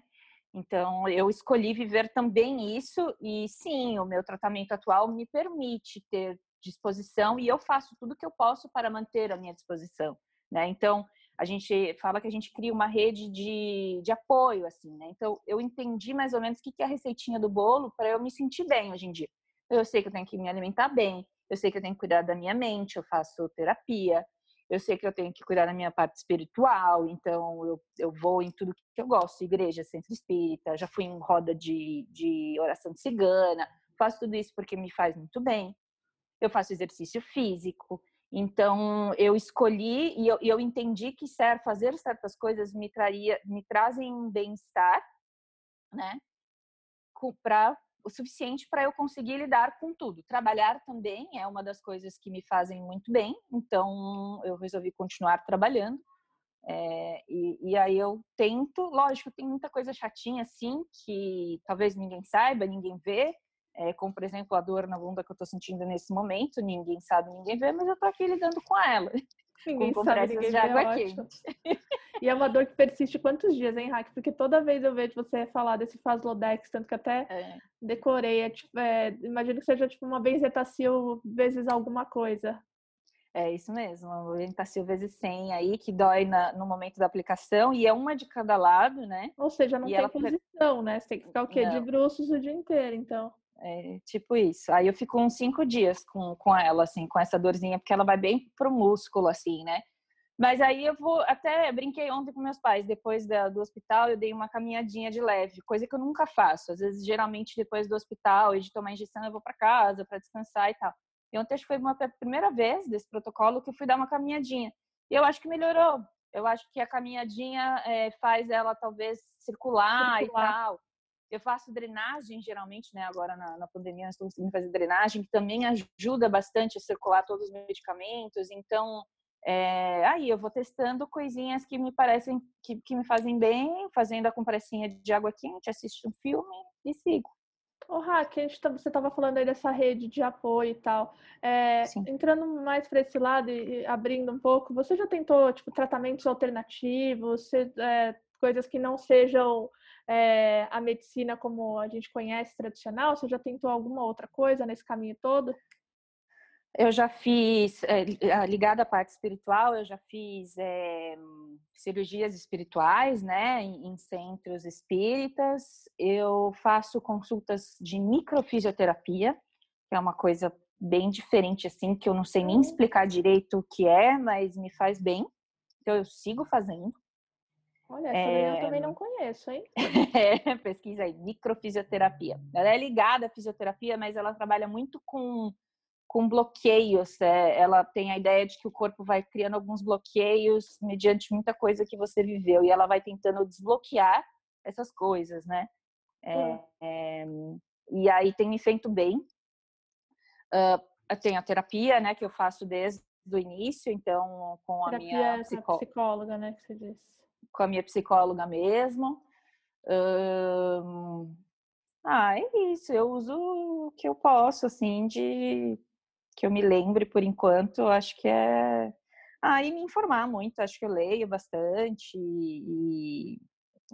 Então, 0.53 1.07
eu 1.07 1.29
escolhi 1.29 1.73
viver 1.73 2.09
também 2.13 2.77
isso 2.77 3.15
e 3.19 3.47
sim, 3.47 3.97
o 3.97 4.05
meu 4.05 4.23
tratamento 4.23 4.73
atual 4.73 5.07
me 5.07 5.25
permite 5.25 6.05
ter 6.11 6.39
disposição 6.61 7.39
e 7.39 7.47
eu 7.47 7.57
faço 7.57 7.95
tudo 7.99 8.15
que 8.15 8.25
eu 8.25 8.31
posso 8.31 8.69
para 8.69 8.89
manter 8.89 9.31
a 9.31 9.37
minha 9.37 9.53
disposição, 9.53 10.15
né? 10.51 10.67
Então, 10.67 11.05
a 11.41 11.45
gente 11.45 11.95
fala 11.95 12.21
que 12.21 12.27
a 12.27 12.31
gente 12.31 12.53
cria 12.53 12.71
uma 12.71 12.85
rede 12.85 13.27
de, 13.27 13.99
de 14.03 14.11
apoio, 14.11 14.63
assim, 14.67 14.95
né? 14.95 15.07
Então, 15.09 15.41
eu 15.47 15.59
entendi 15.59 16.13
mais 16.13 16.33
ou 16.33 16.39
menos 16.39 16.59
o 16.59 16.61
que 16.61 16.71
é 16.79 16.83
a 16.83 16.87
receitinha 16.87 17.39
do 17.39 17.49
bolo 17.49 17.91
para 17.97 18.09
eu 18.09 18.21
me 18.21 18.29
sentir 18.29 18.63
bem 18.67 18.93
hoje 18.93 19.07
em 19.07 19.11
dia. 19.11 19.27
Eu 19.67 19.83
sei 19.83 20.03
que 20.03 20.07
eu 20.07 20.11
tenho 20.11 20.25
que 20.25 20.37
me 20.37 20.47
alimentar 20.47 20.89
bem, 20.89 21.25
eu 21.49 21.57
sei 21.57 21.71
que 21.71 21.79
eu 21.79 21.81
tenho 21.81 21.95
que 21.95 21.99
cuidar 21.99 22.21
da 22.21 22.35
minha 22.35 22.53
mente, 22.53 22.97
eu 22.97 23.03
faço 23.03 23.49
terapia, 23.55 24.23
eu 24.69 24.79
sei 24.79 24.95
que 24.95 25.07
eu 25.07 25.11
tenho 25.11 25.33
que 25.33 25.43
cuidar 25.43 25.65
da 25.65 25.73
minha 25.73 25.89
parte 25.89 26.17
espiritual, 26.17 27.09
então 27.09 27.65
eu, 27.65 27.81
eu 27.97 28.11
vou 28.11 28.43
em 28.43 28.51
tudo 28.51 28.75
que 28.75 29.01
eu 29.01 29.07
gosto, 29.07 29.43
igreja, 29.43 29.83
centro 29.83 30.13
espírita, 30.13 30.77
já 30.77 30.85
fui 30.85 31.05
em 31.05 31.17
roda 31.17 31.55
de, 31.55 32.05
de 32.11 32.55
oração 32.59 32.95
cigana, 32.95 33.67
faço 33.97 34.19
tudo 34.19 34.35
isso 34.35 34.53
porque 34.55 34.77
me 34.77 34.91
faz 34.91 35.17
muito 35.17 35.41
bem. 35.41 35.75
Eu 36.39 36.51
faço 36.51 36.71
exercício 36.71 37.19
físico, 37.19 37.99
então 38.31 39.13
eu 39.15 39.35
escolhi 39.35 40.17
e 40.17 40.27
eu, 40.27 40.37
eu 40.41 40.59
entendi 40.59 41.11
que 41.11 41.27
ser, 41.27 41.61
fazer 41.63 41.97
certas 41.97 42.35
coisas 42.35 42.73
me 42.73 42.89
traria, 42.89 43.39
me 43.45 43.63
trazem 43.63 44.29
bem-estar, 44.29 45.01
né? 45.93 46.17
Para 47.43 47.77
o 48.03 48.09
suficiente 48.09 48.67
para 48.69 48.83
eu 48.83 48.91
conseguir 48.93 49.37
lidar 49.37 49.77
com 49.79 49.93
tudo. 49.93 50.23
Trabalhar 50.23 50.81
também 50.85 51.27
é 51.37 51.45
uma 51.45 51.63
das 51.63 51.81
coisas 51.81 52.17
que 52.17 52.31
me 52.31 52.41
fazem 52.47 52.81
muito 52.81 53.11
bem, 53.11 53.35
então 53.51 54.41
eu 54.43 54.55
resolvi 54.55 54.91
continuar 54.91 55.39
trabalhando. 55.45 56.01
É, 56.67 57.23
e, 57.27 57.71
e, 57.71 57.77
aí 57.77 57.97
eu 57.97 58.23
tento, 58.37 58.81
lógico, 58.83 59.31
tem 59.31 59.47
muita 59.47 59.67
coisa 59.67 59.91
chatinha 59.93 60.43
assim 60.43 60.83
que 61.03 61.59
talvez 61.65 61.95
ninguém 61.95 62.23
saiba, 62.23 62.67
ninguém 62.67 62.97
vê, 63.03 63.33
é, 63.75 63.93
como, 63.93 64.13
por 64.13 64.23
exemplo, 64.23 64.55
a 64.55 64.61
dor 64.61 64.87
na 64.87 64.97
bunda 64.97 65.23
que 65.23 65.31
eu 65.31 65.35
tô 65.35 65.45
sentindo 65.45 65.85
nesse 65.85 66.13
momento, 66.13 66.61
ninguém 66.61 66.99
sabe, 66.99 67.29
ninguém 67.29 67.57
vê, 67.57 67.71
mas 67.71 67.87
eu 67.87 67.95
tô 67.95 68.05
aqui 68.05 68.25
lidando 68.25 68.61
com 68.61 68.77
ela. 68.77 69.11
Ninguém 69.63 69.93
com 69.93 70.03
sabe, 70.03 70.33
ninguém 70.33 70.49
de 70.49 70.57
água 70.57 70.81
é 70.81 70.95
quente. 70.95 71.39
E 72.19 72.27
é 72.27 72.33
uma 72.33 72.49
dor 72.49 72.65
que 72.65 72.75
persiste 72.75 73.19
quantos 73.19 73.55
dias, 73.55 73.77
hein, 73.77 73.91
Rack? 73.91 74.11
Porque 74.11 74.31
toda 74.31 74.63
vez 74.63 74.83
eu 74.83 74.93
vejo 74.93 75.13
você 75.13 75.45
falar 75.45 75.77
desse 75.77 75.99
Faslodex, 75.99 76.69
tanto 76.71 76.87
que 76.87 76.95
até 76.95 77.27
é. 77.29 77.57
decorei. 77.81 78.41
É, 78.41 78.49
tipo, 78.49 78.79
é, 78.79 79.09
imagino 79.21 79.59
que 79.59 79.65
seja 79.65 79.87
tipo 79.87 80.03
uma 80.03 80.19
benzetacil 80.19 81.21
vezes 81.23 81.67
alguma 81.67 82.05
coisa. 82.05 82.59
É 83.33 83.51
isso 83.51 83.71
mesmo, 83.71 84.09
uma 84.09 84.35
benzetacil 84.35 84.83
vezes 84.83 85.13
100 85.13 85.53
aí, 85.53 85.77
que 85.77 85.91
dói 85.91 86.25
na, 86.25 86.51
no 86.53 86.65
momento 86.65 86.97
da 86.97 87.05
aplicação, 87.05 87.73
e 87.73 87.87
é 87.87 87.93
uma 87.93 88.15
de 88.15 88.25
cada 88.25 88.57
lado, 88.57 89.05
né? 89.05 89.31
Ou 89.37 89.49
seja, 89.49 89.79
não 89.79 89.87
e 89.87 89.95
tem 89.95 90.09
posição, 90.09 90.81
né? 90.81 90.99
Você 90.99 91.07
tem 91.07 91.19
que 91.19 91.27
ficar 91.27 91.43
o 91.43 91.47
quê? 91.47 91.65
Não. 91.65 91.71
De 91.71 91.79
bruços 91.79 92.29
o 92.29 92.39
dia 92.39 92.51
inteiro, 92.51 92.95
então. 92.95 93.33
É, 93.63 93.99
tipo 94.05 94.35
isso. 94.35 94.71
Aí 94.73 94.87
eu 94.87 94.93
fico 94.93 95.19
uns 95.19 95.37
cinco 95.37 95.63
dias 95.65 96.03
com, 96.03 96.35
com 96.35 96.55
ela, 96.55 96.83
assim, 96.83 97.07
com 97.07 97.19
essa 97.19 97.37
dorzinha, 97.37 97.77
porque 97.77 97.93
ela 97.93 98.03
vai 98.03 98.17
bem 98.17 98.51
pro 98.57 98.71
músculo, 98.71 99.27
assim, 99.27 99.63
né? 99.63 99.81
Mas 100.39 100.59
aí 100.59 100.83
eu 100.83 100.95
vou, 100.95 101.21
até 101.27 101.71
brinquei 101.71 102.09
ontem 102.09 102.33
com 102.33 102.41
meus 102.41 102.57
pais, 102.57 102.83
depois 102.83 103.27
da, 103.27 103.47
do 103.47 103.61
hospital, 103.61 104.09
eu 104.09 104.17
dei 104.17 104.33
uma 104.33 104.49
caminhadinha 104.49 105.11
de 105.11 105.21
leve, 105.21 105.61
coisa 105.61 105.85
que 105.85 105.93
eu 105.93 105.99
nunca 105.99 106.25
faço. 106.25 106.71
Às 106.71 106.79
vezes, 106.79 107.05
geralmente, 107.05 107.53
depois 107.55 107.87
do 107.87 107.95
hospital 107.95 108.55
e 108.55 108.59
de 108.59 108.71
tomar 108.71 108.93
injeção, 108.93 109.23
eu 109.23 109.31
vou 109.31 109.41
para 109.41 109.53
casa 109.53 110.03
para 110.03 110.17
descansar 110.17 110.71
e 110.71 110.73
tal. 110.73 110.91
E 111.31 111.37
ontem 111.37 111.53
acho 111.53 111.63
que 111.63 111.67
foi 111.67 111.77
uma 111.77 111.95
primeira 112.19 112.49
vez 112.49 112.87
desse 112.89 113.07
protocolo 113.07 113.61
que 113.61 113.69
eu 113.69 113.73
fui 113.75 113.85
dar 113.85 113.95
uma 113.95 114.07
caminhadinha. 114.07 114.73
E 115.11 115.15
eu 115.15 115.23
acho 115.23 115.39
que 115.39 115.47
melhorou. 115.47 116.01
Eu 116.33 116.47
acho 116.47 116.65
que 116.73 116.79
a 116.79 116.87
caminhadinha 116.87 117.83
é, 117.85 118.09
faz 118.19 118.49
ela 118.49 118.73
talvez 118.73 119.19
circular, 119.39 120.19
circular. 120.19 120.43
e 120.43 120.53
tal. 120.53 120.79
Eu 121.31 121.39
faço 121.39 121.71
drenagem, 121.71 122.41
geralmente, 122.41 122.93
né? 122.93 123.03
Agora 123.03 123.35
na, 123.37 123.57
na 123.57 123.67
pandemia, 123.67 124.05
nós 124.05 124.15
estamos 124.15 124.33
conseguindo 124.33 124.51
fazer 124.51 124.69
drenagem, 124.69 125.23
que 125.23 125.31
também 125.31 125.65
ajuda 125.65 126.27
bastante 126.27 126.77
a 126.77 126.81
circular 126.81 127.23
todos 127.23 127.47
os 127.47 127.53
medicamentos. 127.53 128.51
Então, 128.51 129.03
é, 129.45 130.05
aí 130.07 130.29
eu 130.29 130.37
vou 130.37 130.51
testando 130.51 131.07
coisinhas 131.07 131.65
que 131.65 131.77
me 131.77 131.91
parecem 131.91 132.39
que, 132.61 132.81
que 132.81 132.95
me 132.95 133.05
fazem 133.05 133.39
bem, 133.39 133.89
fazendo 133.93 134.27
a 134.27 134.31
compressinha 134.31 134.89
de 134.89 135.13
água 135.13 135.31
quente, 135.31 135.69
assisto 135.69 136.07
um 136.07 136.11
filme 136.21 136.55
e 136.85 136.93
sigo. 136.93 137.29
Ô, 137.87 137.99
Raque, 137.99 138.47
tá, 138.59 138.69
você 138.69 138.89
estava 138.89 139.09
falando 139.09 139.37
aí 139.37 139.45
dessa 139.45 139.71
rede 139.71 140.07
de 140.07 140.21
apoio 140.21 140.71
e 140.71 140.75
tal. 140.75 141.13
É, 141.41 141.83
entrando 142.07 142.45
mais 142.61 142.87
para 142.87 143.01
esse 143.01 143.17
lado 143.17 143.49
e, 143.49 143.81
e, 143.81 143.85
abrindo 143.85 144.31
um 144.31 144.39
pouco, 144.39 144.73
você 144.73 144.95
já 144.95 145.07
tentou 145.07 145.51
tipo 145.51 145.71
tratamentos 145.71 146.27
alternativos, 146.27 147.49
você, 147.49 147.71
é, 147.77 148.15
coisas 148.39 148.67
que 148.67 148.79
não 148.79 148.97
sejam 148.97 149.69
é, 150.11 150.67
a 150.69 150.81
medicina 150.81 151.37
como 151.37 151.79
a 151.79 151.87
gente 151.87 152.11
conhece 152.11 152.55
tradicional? 152.57 153.15
Você 153.15 153.29
já 153.29 153.39
tentou 153.39 153.69
alguma 153.69 154.03
outra 154.03 154.27
coisa 154.27 154.65
nesse 154.65 154.83
caminho 154.83 155.15
todo? 155.21 155.55
Eu 156.77 156.91
já 156.91 157.07
fiz, 157.07 157.81
é, 157.83 158.03
ligada 158.45 158.81
à 158.81 158.85
parte 158.85 159.09
espiritual, 159.09 159.75
eu 159.75 159.85
já 159.85 159.97
fiz 160.09 160.57
é, 160.57 161.17
cirurgias 161.75 162.35
espirituais, 162.35 163.23
né, 163.23 163.61
em, 163.63 163.97
centros 163.97 164.65
espíritas. 164.65 165.89
Eu 165.97 166.53
faço 166.61 166.99
consultas 166.99 167.75
de 167.79 167.99
microfisioterapia, 167.99 169.33
que 169.89 169.95
é 169.95 169.99
uma 169.99 170.13
coisa 170.13 170.53
bem 170.79 171.09
diferente, 171.09 171.67
assim, 171.67 171.95
que 171.95 172.09
eu 172.09 172.13
não 172.13 172.25
sei 172.25 172.43
nem 172.43 172.57
hum. 172.57 172.61
explicar 172.61 173.05
direito 173.05 173.59
o 173.59 173.63
que 173.63 173.87
é, 173.87 174.17
mas 174.17 174.57
me 174.57 174.71
faz 174.71 174.99
bem. 174.99 175.25
Então, 175.81 175.95
eu 175.95 176.05
sigo 176.05 176.43
fazendo. 176.45 176.93
Olha, 177.91 178.07
essa 178.07 178.17
é... 178.17 178.57
eu 178.57 178.61
também 178.61 178.79
não 178.79 178.93
conheço, 178.93 179.51
hein? 179.51 179.63
é, 180.15 180.55
pesquisa 180.55 181.03
aí, 181.03 181.13
microfisioterapia. 181.13 182.39
Ela 182.55 182.69
é 182.69 182.77
ligada 182.77 183.25
à 183.25 183.29
fisioterapia, 183.29 183.97
mas 183.97 184.15
ela 184.15 184.33
trabalha 184.33 184.67
muito 184.67 185.01
com, 185.05 185.53
com 186.07 186.29
bloqueios. 186.29 187.19
É, 187.19 187.59
ela 187.59 187.83
tem 187.83 188.11
a 188.11 188.17
ideia 188.17 188.45
de 188.45 188.57
que 188.57 188.67
o 188.67 188.71
corpo 188.71 189.03
vai 189.03 189.21
criando 189.21 189.55
alguns 189.55 189.81
bloqueios 189.81 190.77
mediante 190.81 191.33
muita 191.33 191.53
coisa 191.53 191.85
que 191.85 191.97
você 191.97 192.23
viveu, 192.23 192.63
e 192.63 192.71
ela 192.71 192.87
vai 192.87 193.01
tentando 193.01 193.45
desbloquear 193.45 194.23
essas 194.63 194.89
coisas, 194.91 195.45
né? 195.45 195.67
É, 196.23 197.25
hum. 197.25 197.59
e 197.89 198.09
aí 198.09 198.31
tem 198.33 198.47
me 198.47 198.59
feito 198.59 198.89
bem. 198.89 199.17
Uh, 200.53 201.17
tem 201.21 201.35
a 201.35 201.41
terapia, 201.41 201.99
né, 201.99 202.13
que 202.13 202.23
eu 202.23 202.29
faço 202.29 202.65
desde 202.65 203.03
o 203.31 203.37
início, 203.37 203.91
então 203.91 204.59
com 204.65 204.85
terapia 204.85 204.97
a 204.97 204.99
minha 204.99 205.35
é 205.37 205.39
psicó... 205.41 205.77
psicóloga, 205.77 206.37
né, 206.37 206.53
que 206.53 206.61
você 206.61 206.75
disse. 206.75 207.11
Com 207.51 207.63
a 207.63 207.67
minha 207.67 207.83
psicóloga 207.83 208.45
mesmo. 208.45 209.21
Ah, 212.03 212.37
é 212.39 212.71
isso. 212.73 212.91
Eu 212.91 213.09
uso 213.11 213.33
o 213.37 213.91
que 213.97 214.07
eu 214.07 214.15
posso, 214.15 214.65
assim, 214.65 215.07
de 215.07 215.77
que 216.35 216.45
eu 216.45 216.51
me 216.51 216.61
lembre 216.61 217.05
por 217.05 217.23
enquanto. 217.23 217.87
Acho 217.87 218.15
que 218.17 218.27
é. 218.27 218.93
Ah, 219.41 219.63
e 219.63 219.71
me 219.71 219.81
informar 219.81 220.27
muito. 220.27 220.59
Acho 220.59 220.79
que 220.79 220.85
eu 220.85 220.89
leio 220.89 221.27
bastante 221.27 222.17
e, 222.17 223.39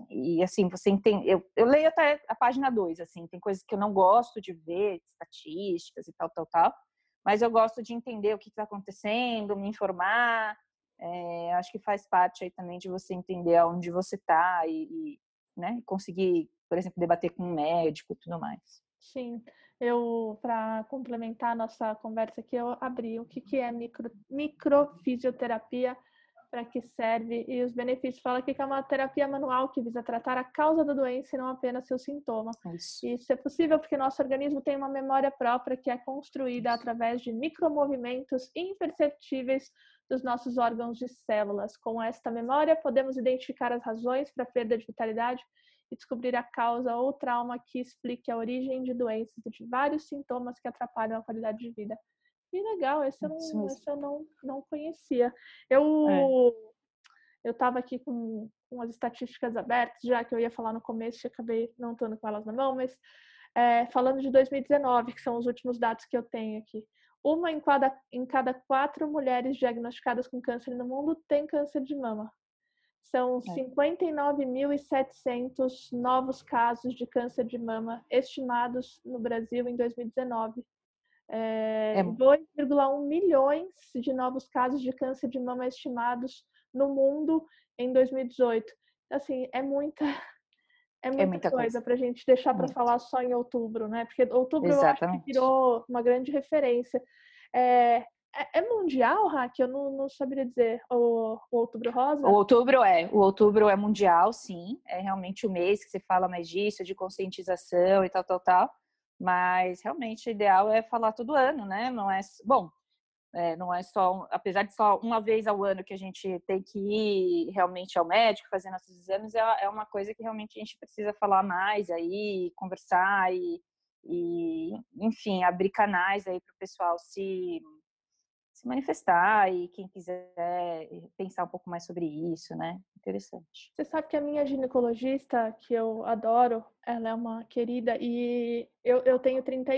e 0.09 0.43
assim, 0.43 0.69
você 0.69 0.89
entende. 0.89 1.27
Eu, 1.29 1.43
eu 1.55 1.65
leio 1.65 1.87
até 1.87 2.21
a 2.27 2.35
página 2.35 2.69
2, 2.69 2.99
assim, 2.99 3.27
tem 3.27 3.39
coisas 3.39 3.63
que 3.63 3.75
eu 3.75 3.79
não 3.79 3.93
gosto 3.93 4.41
de 4.41 4.53
ver, 4.53 5.01
estatísticas 5.05 6.07
e 6.07 6.13
tal, 6.13 6.29
tal, 6.29 6.45
tal. 6.47 6.73
Mas 7.25 7.41
eu 7.41 7.49
gosto 7.51 7.83
de 7.83 7.93
entender 7.93 8.33
o 8.33 8.39
que 8.39 8.49
está 8.49 8.63
acontecendo, 8.63 9.55
me 9.55 9.67
informar. 9.67 10.57
É, 10.99 11.53
acho 11.53 11.71
que 11.71 11.79
faz 11.79 12.07
parte 12.07 12.43
aí 12.43 12.51
também 12.51 12.79
de 12.79 12.89
você 12.89 13.13
entender 13.13 13.55
aonde 13.55 13.91
você 13.91 14.15
está 14.15 14.65
e, 14.65 14.83
e 14.83 15.19
né, 15.55 15.81
conseguir 15.85 16.49
por 16.67 16.77
exemplo, 16.77 16.99
debater 16.99 17.31
com 17.31 17.43
um 17.43 17.53
médico 17.53 18.13
e 18.13 18.15
tudo 18.15 18.39
mais. 18.39 18.83
Sim, 18.99 19.41
eu, 19.79 20.37
para 20.41 20.83
complementar 20.85 21.51
a 21.51 21.55
nossa 21.55 21.95
conversa 21.95 22.41
aqui, 22.41 22.55
eu 22.55 22.77
abri 22.81 23.19
o 23.19 23.25
que, 23.25 23.41
que 23.41 23.57
é 23.57 23.71
micro, 23.71 24.11
microfisioterapia, 24.29 25.95
para 26.49 26.63
que 26.63 26.81
serve 26.81 27.45
e 27.47 27.61
os 27.61 27.73
benefícios. 27.73 28.21
Fala 28.21 28.41
que 28.41 28.55
é 28.59 28.65
uma 28.65 28.81
terapia 28.81 29.27
manual 29.27 29.69
que 29.69 29.81
visa 29.81 30.01
tratar 30.01 30.37
a 30.37 30.43
causa 30.43 30.83
da 30.83 30.93
doença 30.93 31.35
e 31.35 31.39
não 31.39 31.47
apenas 31.47 31.87
seu 31.87 31.99
sintoma. 31.99 32.51
Isso. 32.73 33.05
Isso 33.05 33.33
é 33.33 33.35
possível 33.35 33.77
porque 33.79 33.97
nosso 33.97 34.21
organismo 34.21 34.61
tem 34.61 34.77
uma 34.77 34.89
memória 34.89 35.29
própria 35.29 35.75
que 35.75 35.89
é 35.89 35.97
construída 35.97 36.71
através 36.71 37.21
de 37.21 37.33
micromovimentos 37.33 38.49
imperceptíveis 38.55 39.71
dos 40.09 40.23
nossos 40.23 40.57
órgãos 40.57 40.97
de 40.97 41.07
células. 41.07 41.75
Com 41.77 42.01
esta 42.01 42.31
memória, 42.31 42.75
podemos 42.75 43.17
identificar 43.17 43.71
as 43.71 43.83
razões 43.83 44.31
para 44.31 44.43
a 44.43 44.47
perda 44.47 44.77
de 44.77 44.85
vitalidade 44.85 45.43
e 45.91 45.95
descobrir 45.95 46.35
a 46.35 46.43
causa 46.43 46.95
ou 46.95 47.13
trauma 47.13 47.57
que 47.59 47.79
explique 47.79 48.31
a 48.31 48.37
origem 48.37 48.83
de 48.83 48.93
doenças 48.93 49.45
e 49.45 49.49
de 49.49 49.65
vários 49.65 50.07
sintomas 50.07 50.59
que 50.59 50.67
atrapalham 50.67 51.19
a 51.19 51.23
qualidade 51.23 51.57
de 51.57 51.71
vida. 51.71 51.97
Que 52.49 52.61
legal, 52.61 53.03
esse 53.03 53.23
eu 53.23 53.29
não, 53.29 53.65
esse 53.65 53.89
eu 53.89 53.95
não, 53.97 54.25
não 54.43 54.61
conhecia. 54.69 55.33
Eu 55.69 56.09
é. 56.09 56.23
eu 57.43 57.51
estava 57.51 57.79
aqui 57.79 57.99
com, 57.99 58.49
com 58.69 58.81
as 58.81 58.89
estatísticas 58.89 59.55
abertas, 59.55 60.01
já 60.01 60.23
que 60.23 60.33
eu 60.33 60.39
ia 60.39 60.51
falar 60.51 60.73
no 60.73 60.81
começo 60.81 61.25
e 61.25 61.27
acabei 61.27 61.73
não 61.77 61.93
estando 61.93 62.17
com 62.17 62.27
elas 62.27 62.45
na 62.45 62.53
mão, 62.53 62.75
mas 62.75 62.97
é, 63.55 63.85
falando 63.87 64.21
de 64.21 64.29
2019, 64.29 65.13
que 65.13 65.21
são 65.21 65.37
os 65.37 65.45
últimos 65.45 65.79
dados 65.79 66.05
que 66.05 66.15
eu 66.15 66.23
tenho 66.23 66.59
aqui. 66.59 66.85
Uma 67.23 67.51
em 67.51 67.59
cada, 67.59 67.95
em 68.11 68.25
cada 68.25 68.53
quatro 68.53 69.07
mulheres 69.07 69.57
diagnosticadas 69.57 70.27
com 70.27 70.41
câncer 70.41 70.75
no 70.75 70.85
mundo 70.85 71.15
tem 71.27 71.45
câncer 71.45 71.81
de 71.81 71.95
mama. 71.95 72.31
São 73.01 73.39
59.700 73.39 75.93
é. 75.93 75.95
novos 75.95 76.41
casos 76.41 76.93
de 76.93 77.07
câncer 77.07 77.45
de 77.45 77.57
mama 77.57 78.05
estimados 78.09 79.01
no 79.05 79.19
Brasil 79.19 79.67
em 79.67 79.75
2019. 79.75 80.65
É, 81.29 81.95
é. 81.97 82.03
2,1 82.03 83.05
milhões 83.05 83.69
de 83.95 84.13
novos 84.13 84.47
casos 84.47 84.81
de 84.81 84.93
câncer 84.93 85.29
de 85.29 85.39
mama 85.39 85.67
estimados 85.67 86.45
no 86.73 86.89
mundo 86.89 87.45
em 87.77 87.93
2018. 87.93 88.73
Assim, 89.09 89.47
é 89.53 89.61
muita, 89.61 90.05
é 91.07 91.09
muita, 91.09 91.23
é 91.23 91.25
muita 91.25 91.51
coisa 91.51 91.81
para 91.81 91.93
a 91.93 91.97
gente 91.97 92.23
deixar 92.25 92.53
para 92.53 92.67
falar 92.67 92.99
só 92.99 93.21
em 93.21 93.33
outubro, 93.33 93.87
né? 93.87 94.05
Porque 94.05 94.31
outubro 94.33 94.71
eu 94.71 94.81
acho 94.81 94.99
que 94.99 95.33
virou 95.33 95.83
uma 95.89 96.01
grande 96.01 96.31
referência. 96.31 97.01
É, 97.53 98.03
é, 98.35 98.59
é, 98.59 98.61
mundial, 98.61 99.27
Raque? 99.27 99.61
Eu 99.61 99.67
não, 99.67 99.91
não 99.91 100.09
saberia 100.09 100.45
dizer. 100.45 100.81
O, 100.89 101.39
o, 101.51 101.57
Outubro 101.57 101.91
Rosa? 101.91 102.27
O 102.27 102.33
Outubro 102.33 102.83
é. 102.83 103.09
O 103.11 103.17
Outubro 103.17 103.67
é 103.67 103.75
mundial, 103.75 104.31
sim. 104.31 104.79
É 104.87 104.99
realmente 104.99 105.47
o 105.47 105.51
mês 105.51 105.83
que 105.83 105.89
se 105.89 105.99
fala 106.01 106.27
mais 106.27 106.47
disso, 106.47 106.83
de 106.83 106.93
conscientização 106.93 108.05
e 108.05 108.09
tal, 108.09 108.23
tal, 108.23 108.39
tal. 108.39 108.71
Mas 109.19 109.81
realmente 109.81 110.29
o 110.29 110.31
ideal 110.31 110.71
é 110.71 110.83
falar 110.83 111.13
todo 111.13 111.33
ano, 111.33 111.65
né? 111.65 111.89
Não 111.89 112.11
é. 112.11 112.19
Bom, 112.45 112.69
é, 113.37 113.55
não 113.55 113.73
é 113.73 113.83
só. 113.83 114.27
Apesar 114.31 114.63
de 114.63 114.73
só 114.73 114.97
uma 114.97 115.21
vez 115.21 115.45
ao 115.45 115.63
ano 115.63 115.83
que 115.83 115.93
a 115.93 115.97
gente 115.97 116.39
tem 116.47 116.61
que 116.61 116.79
ir 116.79 117.51
realmente 117.51 117.97
ao 117.97 118.05
médico 118.05 118.49
fazer 118.49 118.71
nossos 118.71 118.97
exames, 118.97 119.35
é, 119.35 119.41
é 119.61 119.69
uma 119.69 119.85
coisa 119.85 120.13
que 120.13 120.23
realmente 120.23 120.57
a 120.57 120.59
gente 120.59 120.77
precisa 120.79 121.13
falar 121.13 121.43
mais 121.43 121.89
aí, 121.89 122.51
conversar 122.55 123.33
e, 123.33 123.61
e 124.03 124.71
enfim, 124.99 125.43
abrir 125.43 125.69
canais 125.69 126.25
aí 126.27 126.41
para 126.41 126.53
o 126.53 126.59
pessoal 126.59 126.97
se 126.99 127.61
se 128.57 128.67
manifestar 128.67 129.53
e 129.53 129.67
quem 129.67 129.87
quiser 129.87 130.33
pensar 131.15 131.43
um 131.43 131.47
pouco 131.47 131.69
mais 131.69 131.85
sobre 131.85 132.07
isso, 132.33 132.55
né? 132.55 132.79
Interessante. 132.97 133.71
Você 133.71 133.85
sabe 133.85 134.07
que 134.07 134.17
a 134.17 134.21
minha 134.21 134.43
ginecologista, 134.47 135.55
que 135.61 135.75
eu 135.75 136.03
adoro, 136.07 136.65
ela 136.83 137.09
é 137.09 137.13
uma 137.13 137.43
querida 137.43 137.95
e 138.01 138.67
eu, 138.83 139.03
eu 139.03 139.19
tenho 139.19 139.43
30, 139.43 139.71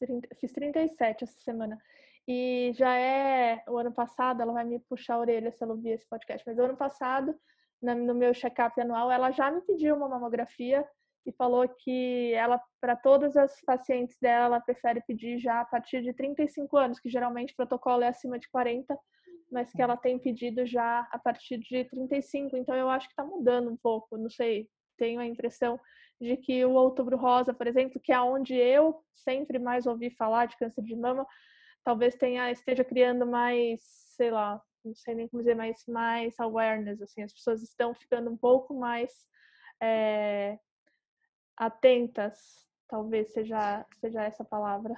30, 0.00 0.28
fiz 0.36 0.52
37 0.52 1.24
essa 1.24 1.38
semana. 1.40 1.78
E 2.26 2.72
já 2.74 2.96
é 2.96 3.62
o 3.68 3.76
ano 3.76 3.92
passado, 3.92 4.40
ela 4.40 4.52
vai 4.52 4.64
me 4.64 4.78
puxar 4.80 5.14
a 5.14 5.18
orelha 5.18 5.52
se 5.52 5.62
ela 5.62 5.74
ouvir 5.74 5.90
esse 5.90 6.08
podcast, 6.08 6.42
mas 6.46 6.58
o 6.58 6.62
ano 6.62 6.76
passado, 6.76 7.34
no 7.82 8.14
meu 8.14 8.32
check-up 8.32 8.80
anual, 8.80 9.10
ela 9.10 9.30
já 9.30 9.50
me 9.50 9.60
pediu 9.60 9.94
uma 9.94 10.08
mamografia 10.08 10.86
e 11.26 11.32
falou 11.32 11.66
que 11.68 12.32
ela, 12.34 12.60
para 12.80 12.96
todas 12.96 13.36
as 13.36 13.60
pacientes 13.62 14.16
dela, 14.20 14.46
ela 14.46 14.60
prefere 14.60 15.02
pedir 15.06 15.38
já 15.38 15.60
a 15.60 15.64
partir 15.64 16.02
de 16.02 16.12
35 16.12 16.76
anos, 16.76 17.00
que 17.00 17.08
geralmente 17.08 17.52
o 17.52 17.56
protocolo 17.56 18.02
é 18.02 18.08
acima 18.08 18.38
de 18.38 18.48
40, 18.50 18.96
mas 19.50 19.70
que 19.72 19.80
ela 19.80 19.96
tem 19.96 20.18
pedido 20.18 20.66
já 20.66 21.06
a 21.10 21.18
partir 21.18 21.58
de 21.58 21.84
35. 21.84 22.56
Então 22.56 22.74
eu 22.74 22.88
acho 22.88 23.06
que 23.06 23.12
está 23.12 23.24
mudando 23.24 23.70
um 23.70 23.76
pouco, 23.76 24.16
não 24.16 24.30
sei, 24.30 24.68
tenho 24.98 25.20
a 25.20 25.26
impressão 25.26 25.78
de 26.20 26.36
que 26.36 26.64
o 26.64 26.72
Outubro 26.72 27.16
Rosa, 27.16 27.52
por 27.52 27.66
exemplo, 27.66 28.00
que 28.02 28.12
é 28.12 28.20
onde 28.20 28.54
eu 28.54 29.02
sempre 29.14 29.58
mais 29.58 29.86
ouvi 29.86 30.10
falar 30.10 30.46
de 30.46 30.56
câncer 30.56 30.82
de 30.82 30.94
mama, 30.94 31.26
talvez 31.84 32.14
tenha 32.16 32.50
esteja 32.50 32.82
criando 32.82 33.26
mais, 33.26 33.80
sei 34.16 34.30
lá, 34.30 34.60
não 34.84 34.94
sei 34.94 35.14
nem 35.14 35.28
como 35.28 35.42
dizer, 35.42 35.54
mais 35.54 35.84
mais 35.86 36.38
awareness, 36.40 37.00
assim, 37.00 37.22
as 37.22 37.32
pessoas 37.32 37.62
estão 37.62 37.94
ficando 37.94 38.30
um 38.30 38.36
pouco 38.36 38.74
mais 38.74 39.12
é, 39.80 40.58
atentas, 41.56 42.66
talvez 42.88 43.32
seja, 43.32 43.86
seja 44.00 44.22
essa 44.22 44.44
palavra. 44.44 44.94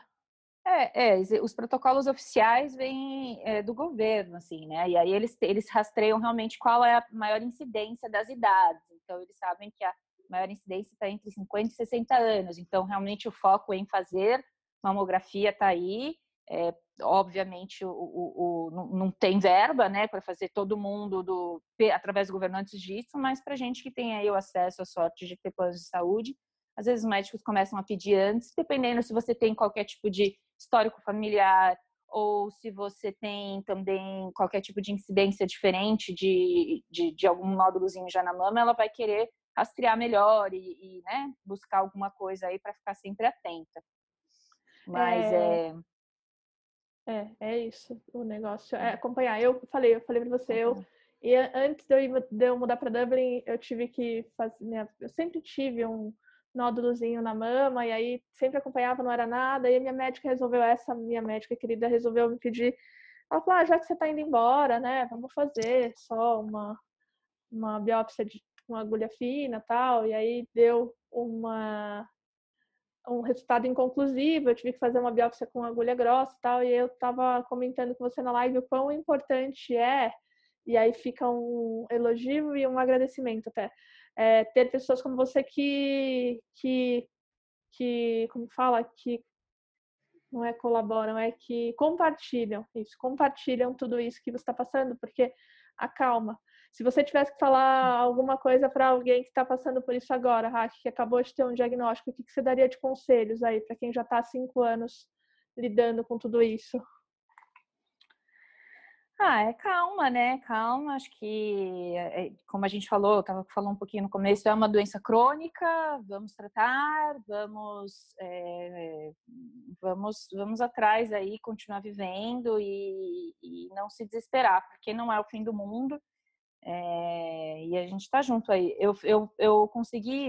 É, 0.66 1.12
é, 1.14 1.40
os 1.40 1.54
protocolos 1.54 2.08
oficiais 2.08 2.74
vêm 2.74 3.40
é, 3.44 3.62
do 3.62 3.72
governo, 3.72 4.36
assim, 4.36 4.66
né? 4.66 4.88
E 4.88 4.96
aí 4.96 5.12
eles, 5.12 5.36
eles 5.40 5.70
rastreiam 5.70 6.18
realmente 6.18 6.58
qual 6.58 6.84
é 6.84 6.96
a 6.96 7.06
maior 7.12 7.40
incidência 7.40 8.10
das 8.10 8.28
idades. 8.28 8.82
Então, 8.90 9.22
eles 9.22 9.38
sabem 9.38 9.70
que 9.70 9.84
a 9.84 9.94
maior 10.28 10.50
incidência 10.50 10.92
está 10.92 11.08
entre 11.08 11.30
50 11.30 11.68
e 11.68 11.70
60 11.70 12.16
anos. 12.16 12.58
Então, 12.58 12.84
realmente, 12.84 13.28
o 13.28 13.32
foco 13.32 13.72
em 13.72 13.86
fazer 13.86 14.44
mamografia 14.82 15.50
está 15.50 15.68
aí. 15.68 16.16
É, 16.48 16.72
obviamente, 17.02 17.84
o, 17.84 17.90
o, 17.90 18.68
o, 18.68 18.96
não 18.96 19.10
tem 19.10 19.38
verba, 19.38 19.88
né, 19.88 20.06
para 20.06 20.20
fazer 20.20 20.48
todo 20.50 20.76
mundo 20.76 21.22
do, 21.22 21.62
através 21.92 22.28
do 22.28 22.32
governo 22.32 22.56
antes 22.58 22.80
disso, 22.80 23.18
mas 23.18 23.42
para 23.42 23.56
gente 23.56 23.82
que 23.82 23.90
tem 23.90 24.16
aí 24.16 24.30
o 24.30 24.34
acesso 24.34 24.80
à 24.80 24.84
sorte 24.84 25.26
de 25.26 25.36
ter 25.36 25.50
planos 25.50 25.76
de 25.76 25.88
saúde, 25.88 26.36
às 26.76 26.86
vezes 26.86 27.04
os 27.04 27.10
médicos 27.10 27.42
começam 27.42 27.78
a 27.78 27.82
pedir 27.82 28.14
antes, 28.14 28.52
dependendo 28.56 29.02
se 29.02 29.12
você 29.12 29.34
tem 29.34 29.54
qualquer 29.54 29.84
tipo 29.84 30.10
de 30.10 30.36
histórico 30.58 31.00
familiar 31.02 31.76
ou 32.08 32.50
se 32.50 32.70
você 32.70 33.12
tem 33.12 33.62
também 33.62 34.30
qualquer 34.34 34.60
tipo 34.60 34.80
de 34.80 34.92
incidência 34.92 35.46
diferente 35.46 36.14
de, 36.14 36.84
de, 36.90 37.12
de 37.12 37.26
algum 37.26 37.48
nódulozinho 37.48 38.08
já 38.08 38.22
na 38.22 38.32
mama, 38.32 38.60
ela 38.60 38.72
vai 38.72 38.88
querer 38.88 39.28
rastrear 39.56 39.96
melhor 39.96 40.52
e, 40.52 40.58
e 40.58 41.02
né, 41.02 41.32
buscar 41.44 41.78
alguma 41.78 42.10
coisa 42.10 42.46
aí 42.46 42.58
para 42.58 42.74
ficar 42.74 42.94
sempre 42.94 43.26
atenta. 43.26 43.82
Mas 44.86 45.24
é... 45.32 45.68
é... 45.68 45.74
É, 47.06 47.28
é 47.38 47.58
isso 47.58 48.00
o 48.12 48.24
negócio. 48.24 48.76
É 48.76 48.94
acompanhar. 48.94 49.40
Eu 49.40 49.60
falei, 49.70 49.94
eu 49.94 50.00
falei 50.00 50.22
para 50.22 50.38
você, 50.38 50.52
eu 50.54 50.84
e 51.22 51.34
antes 51.34 51.86
de 51.86 52.06
eu, 52.06 52.20
de 52.30 52.46
eu 52.46 52.58
mudar 52.58 52.76
para 52.76 52.90
Dublin, 52.90 53.42
eu 53.46 53.58
tive 53.58 53.88
que 53.88 54.24
fazer, 54.36 54.64
né, 54.64 54.88
eu 55.00 55.08
sempre 55.08 55.40
tive 55.40 55.84
um 55.84 56.12
nódulozinho 56.54 57.20
na 57.20 57.34
mama, 57.34 57.86
e 57.86 57.92
aí 57.92 58.22
sempre 58.32 58.58
acompanhava, 58.58 59.02
não 59.02 59.10
era 59.10 59.26
nada, 59.26 59.68
e 59.70 59.76
a 59.76 59.80
minha 59.80 59.92
médica 59.92 60.28
resolveu, 60.28 60.62
essa 60.62 60.94
minha 60.94 61.20
médica 61.20 61.56
querida 61.56 61.88
resolveu 61.88 62.30
me 62.30 62.38
pedir, 62.38 62.76
ela 63.30 63.40
falou, 63.40 63.60
ah, 63.60 63.64
já 63.64 63.78
que 63.78 63.86
você 63.86 63.94
está 63.94 64.08
indo 64.08 64.20
embora, 64.20 64.78
né, 64.78 65.06
vamos 65.10 65.32
fazer 65.32 65.92
só 65.96 66.40
uma, 66.40 66.78
uma 67.50 67.80
biópsia 67.80 68.24
de 68.24 68.42
uma 68.68 68.80
agulha 68.80 69.08
fina 69.08 69.60
tal, 69.66 70.06
e 70.06 70.14
aí 70.14 70.48
deu 70.54 70.94
uma 71.10 72.08
um 73.08 73.20
resultado 73.20 73.66
inconclusivo, 73.66 74.50
eu 74.50 74.54
tive 74.54 74.72
que 74.72 74.78
fazer 74.78 74.98
uma 74.98 75.10
biópsia 75.10 75.46
com 75.46 75.62
agulha 75.62 75.94
grossa 75.94 76.34
e 76.36 76.40
tal, 76.40 76.62
e 76.62 76.72
eu 76.72 76.86
estava 76.86 77.42
comentando 77.44 77.94
com 77.94 78.08
você 78.08 78.20
na 78.22 78.32
live 78.32 78.58
o 78.58 78.62
quão 78.62 78.90
importante 78.90 79.76
é, 79.76 80.12
e 80.66 80.76
aí 80.76 80.92
fica 80.92 81.28
um 81.28 81.86
elogio 81.90 82.56
e 82.56 82.66
um 82.66 82.78
agradecimento 82.78 83.48
até, 83.48 83.70
é, 84.16 84.44
ter 84.44 84.70
pessoas 84.70 85.00
como 85.00 85.14
você 85.14 85.42
que, 85.42 86.42
que, 86.56 87.08
que, 87.72 88.28
como 88.32 88.48
fala, 88.50 88.82
que 88.82 89.22
não 90.32 90.44
é 90.44 90.52
colaboram, 90.52 91.16
é 91.16 91.30
que 91.30 91.72
compartilham 91.74 92.66
isso, 92.74 92.96
compartilham 92.98 93.72
tudo 93.74 94.00
isso 94.00 94.20
que 94.22 94.30
você 94.30 94.42
está 94.42 94.52
passando, 94.52 94.96
porque 94.96 95.32
acalma. 95.76 96.38
Se 96.76 96.84
você 96.84 97.02
tivesse 97.02 97.32
que 97.32 97.38
falar 97.38 97.96
alguma 97.96 98.36
coisa 98.36 98.68
para 98.68 98.88
alguém 98.88 99.22
que 99.22 99.30
está 99.30 99.42
passando 99.46 99.80
por 99.80 99.94
isso 99.94 100.12
agora, 100.12 100.50
Rack, 100.50 100.78
que 100.82 100.90
acabou 100.90 101.22
de 101.22 101.34
ter 101.34 101.42
um 101.42 101.54
diagnóstico, 101.54 102.10
o 102.10 102.12
que, 102.12 102.22
que 102.22 102.30
você 102.30 102.42
daria 102.42 102.68
de 102.68 102.78
conselhos 102.78 103.42
aí 103.42 103.62
para 103.62 103.74
quem 103.74 103.90
já 103.90 104.02
está 104.02 104.18
há 104.18 104.22
cinco 104.22 104.60
anos 104.60 105.08
lidando 105.56 106.04
com 106.04 106.18
tudo 106.18 106.42
isso? 106.42 106.78
Ah, 109.18 109.44
é 109.44 109.54
calma, 109.54 110.10
né? 110.10 110.36
Calma, 110.40 110.96
acho 110.96 111.08
que, 111.18 111.94
é, 111.96 112.30
como 112.46 112.66
a 112.66 112.68
gente 112.68 112.86
falou, 112.86 113.20
estava 113.20 113.42
falando 113.54 113.72
um 113.72 113.78
pouquinho 113.78 114.02
no 114.02 114.10
começo, 114.10 114.46
é 114.46 114.52
uma 114.52 114.68
doença 114.68 115.00
crônica, 115.00 115.66
vamos 116.06 116.34
tratar, 116.34 117.16
vamos, 117.26 118.14
é, 118.20 119.12
vamos, 119.80 120.28
vamos 120.30 120.60
atrás 120.60 121.10
aí, 121.10 121.38
continuar 121.38 121.80
vivendo 121.80 122.60
e, 122.60 123.34
e, 123.42 123.68
não 123.74 123.88
se 123.88 124.04
desesperar, 124.04 124.68
porque 124.68 124.92
não 124.92 125.10
é 125.10 125.18
o 125.18 125.24
fim 125.24 125.42
do 125.42 125.54
mundo 125.54 125.98
é, 126.62 127.64
e 127.64 127.76
a 127.76 127.86
gente 127.86 128.02
está 128.02 128.22
junto 128.22 128.50
aí. 128.52 128.76
Eu, 128.78 128.94
eu, 129.02 129.32
eu 129.38 129.68
consegui, 129.68 130.28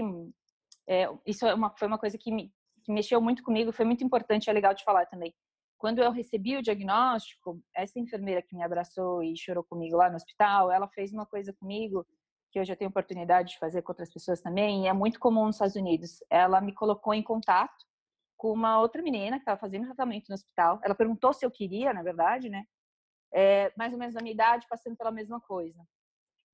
é, 0.86 1.08
isso 1.26 1.46
é 1.46 1.54
uma, 1.54 1.74
foi 1.76 1.88
uma 1.88 1.98
coisa 1.98 2.16
que, 2.18 2.32
me, 2.32 2.52
que 2.84 2.92
mexeu 2.92 3.20
muito 3.20 3.42
comigo, 3.42 3.72
foi 3.72 3.84
muito 3.84 4.04
importante, 4.04 4.48
é 4.48 4.52
legal 4.52 4.74
de 4.74 4.84
falar 4.84 5.06
também 5.06 5.34
quando 5.78 6.00
eu 6.00 6.10
recebi 6.10 6.56
o 6.56 6.62
diagnóstico, 6.62 7.62
essa 7.74 7.98
enfermeira 7.98 8.42
que 8.42 8.54
me 8.54 8.64
abraçou 8.64 9.22
e 9.22 9.36
chorou 9.36 9.62
comigo 9.62 9.96
lá 9.96 10.10
no 10.10 10.16
hospital, 10.16 10.72
ela 10.72 10.88
fez 10.88 11.12
uma 11.12 11.24
coisa 11.24 11.52
comigo 11.52 12.04
que 12.50 12.58
eu 12.58 12.64
já 12.64 12.74
tenho 12.74 12.90
oportunidade 12.90 13.50
de 13.50 13.58
fazer 13.58 13.82
com 13.82 13.92
outras 13.92 14.12
pessoas 14.12 14.40
também, 14.40 14.84
e 14.84 14.88
é 14.88 14.92
muito 14.92 15.20
comum 15.20 15.46
nos 15.46 15.56
Estados 15.56 15.76
Unidos. 15.76 16.18
Ela 16.28 16.60
me 16.60 16.74
colocou 16.74 17.14
em 17.14 17.22
contato 17.22 17.86
com 18.36 18.52
uma 18.52 18.80
outra 18.80 19.02
menina 19.02 19.36
que 19.36 19.42
estava 19.42 19.60
fazendo 19.60 19.84
tratamento 19.84 20.28
no 20.28 20.34
hospital. 20.34 20.80
Ela 20.82 20.94
perguntou 20.94 21.32
se 21.32 21.44
eu 21.44 21.50
queria, 21.50 21.92
na 21.92 22.02
verdade, 22.02 22.48
né? 22.48 22.64
É, 23.32 23.72
mais 23.76 23.92
ou 23.92 23.98
menos 23.98 24.14
da 24.14 24.22
minha 24.22 24.32
idade, 24.32 24.66
passando 24.68 24.96
pela 24.96 25.10
mesma 25.10 25.40
coisa. 25.40 25.78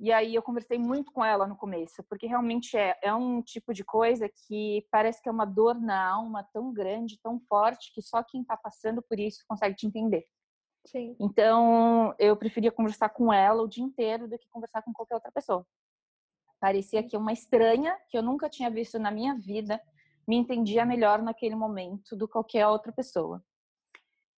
E 0.05 0.13
aí 0.13 0.35
eu 0.35 0.43
conversei 0.43 0.77
muito 0.77 1.11
com 1.11 1.25
ela 1.25 1.47
no 1.47 1.57
começo, 1.57 2.05
porque 2.07 2.27
realmente 2.27 2.77
é, 2.77 2.95
é 3.01 3.15
um 3.15 3.41
tipo 3.41 3.73
de 3.73 3.83
coisa 3.83 4.29
que 4.29 4.87
parece 4.91 5.23
que 5.23 5.31
é 5.31 5.33
uma 5.33 5.47
dor 5.47 5.81
na 5.81 6.11
alma 6.11 6.47
tão 6.53 6.75
grande, 6.75 7.19
tão 7.23 7.41
forte, 7.49 7.91
que 7.91 8.03
só 8.03 8.23
quem 8.23 8.43
está 8.43 8.55
passando 8.55 9.01
por 9.01 9.19
isso 9.19 9.43
consegue 9.49 9.75
te 9.75 9.87
entender. 9.87 10.27
Sim. 10.85 11.17
Então 11.19 12.15
eu 12.19 12.37
preferia 12.37 12.71
conversar 12.71 13.09
com 13.09 13.33
ela 13.33 13.63
o 13.63 13.67
dia 13.67 13.83
inteiro 13.83 14.29
do 14.29 14.39
que 14.39 14.47
conversar 14.51 14.83
com 14.83 14.93
qualquer 14.93 15.15
outra 15.15 15.33
pessoa. 15.33 15.67
Parecia 16.61 17.03
que 17.03 17.17
uma 17.17 17.33
estranha 17.33 17.97
que 18.11 18.19
eu 18.19 18.23
nunca 18.23 18.51
tinha 18.51 18.69
visto 18.69 18.99
na 18.99 19.11
minha 19.11 19.35
vida 19.35 19.81
me 20.29 20.37
entendia 20.37 20.85
melhor 20.85 21.23
naquele 21.23 21.55
momento 21.55 22.15
do 22.15 22.27
que 22.27 22.33
qualquer 22.35 22.67
outra 22.67 22.93
pessoa. 22.93 23.43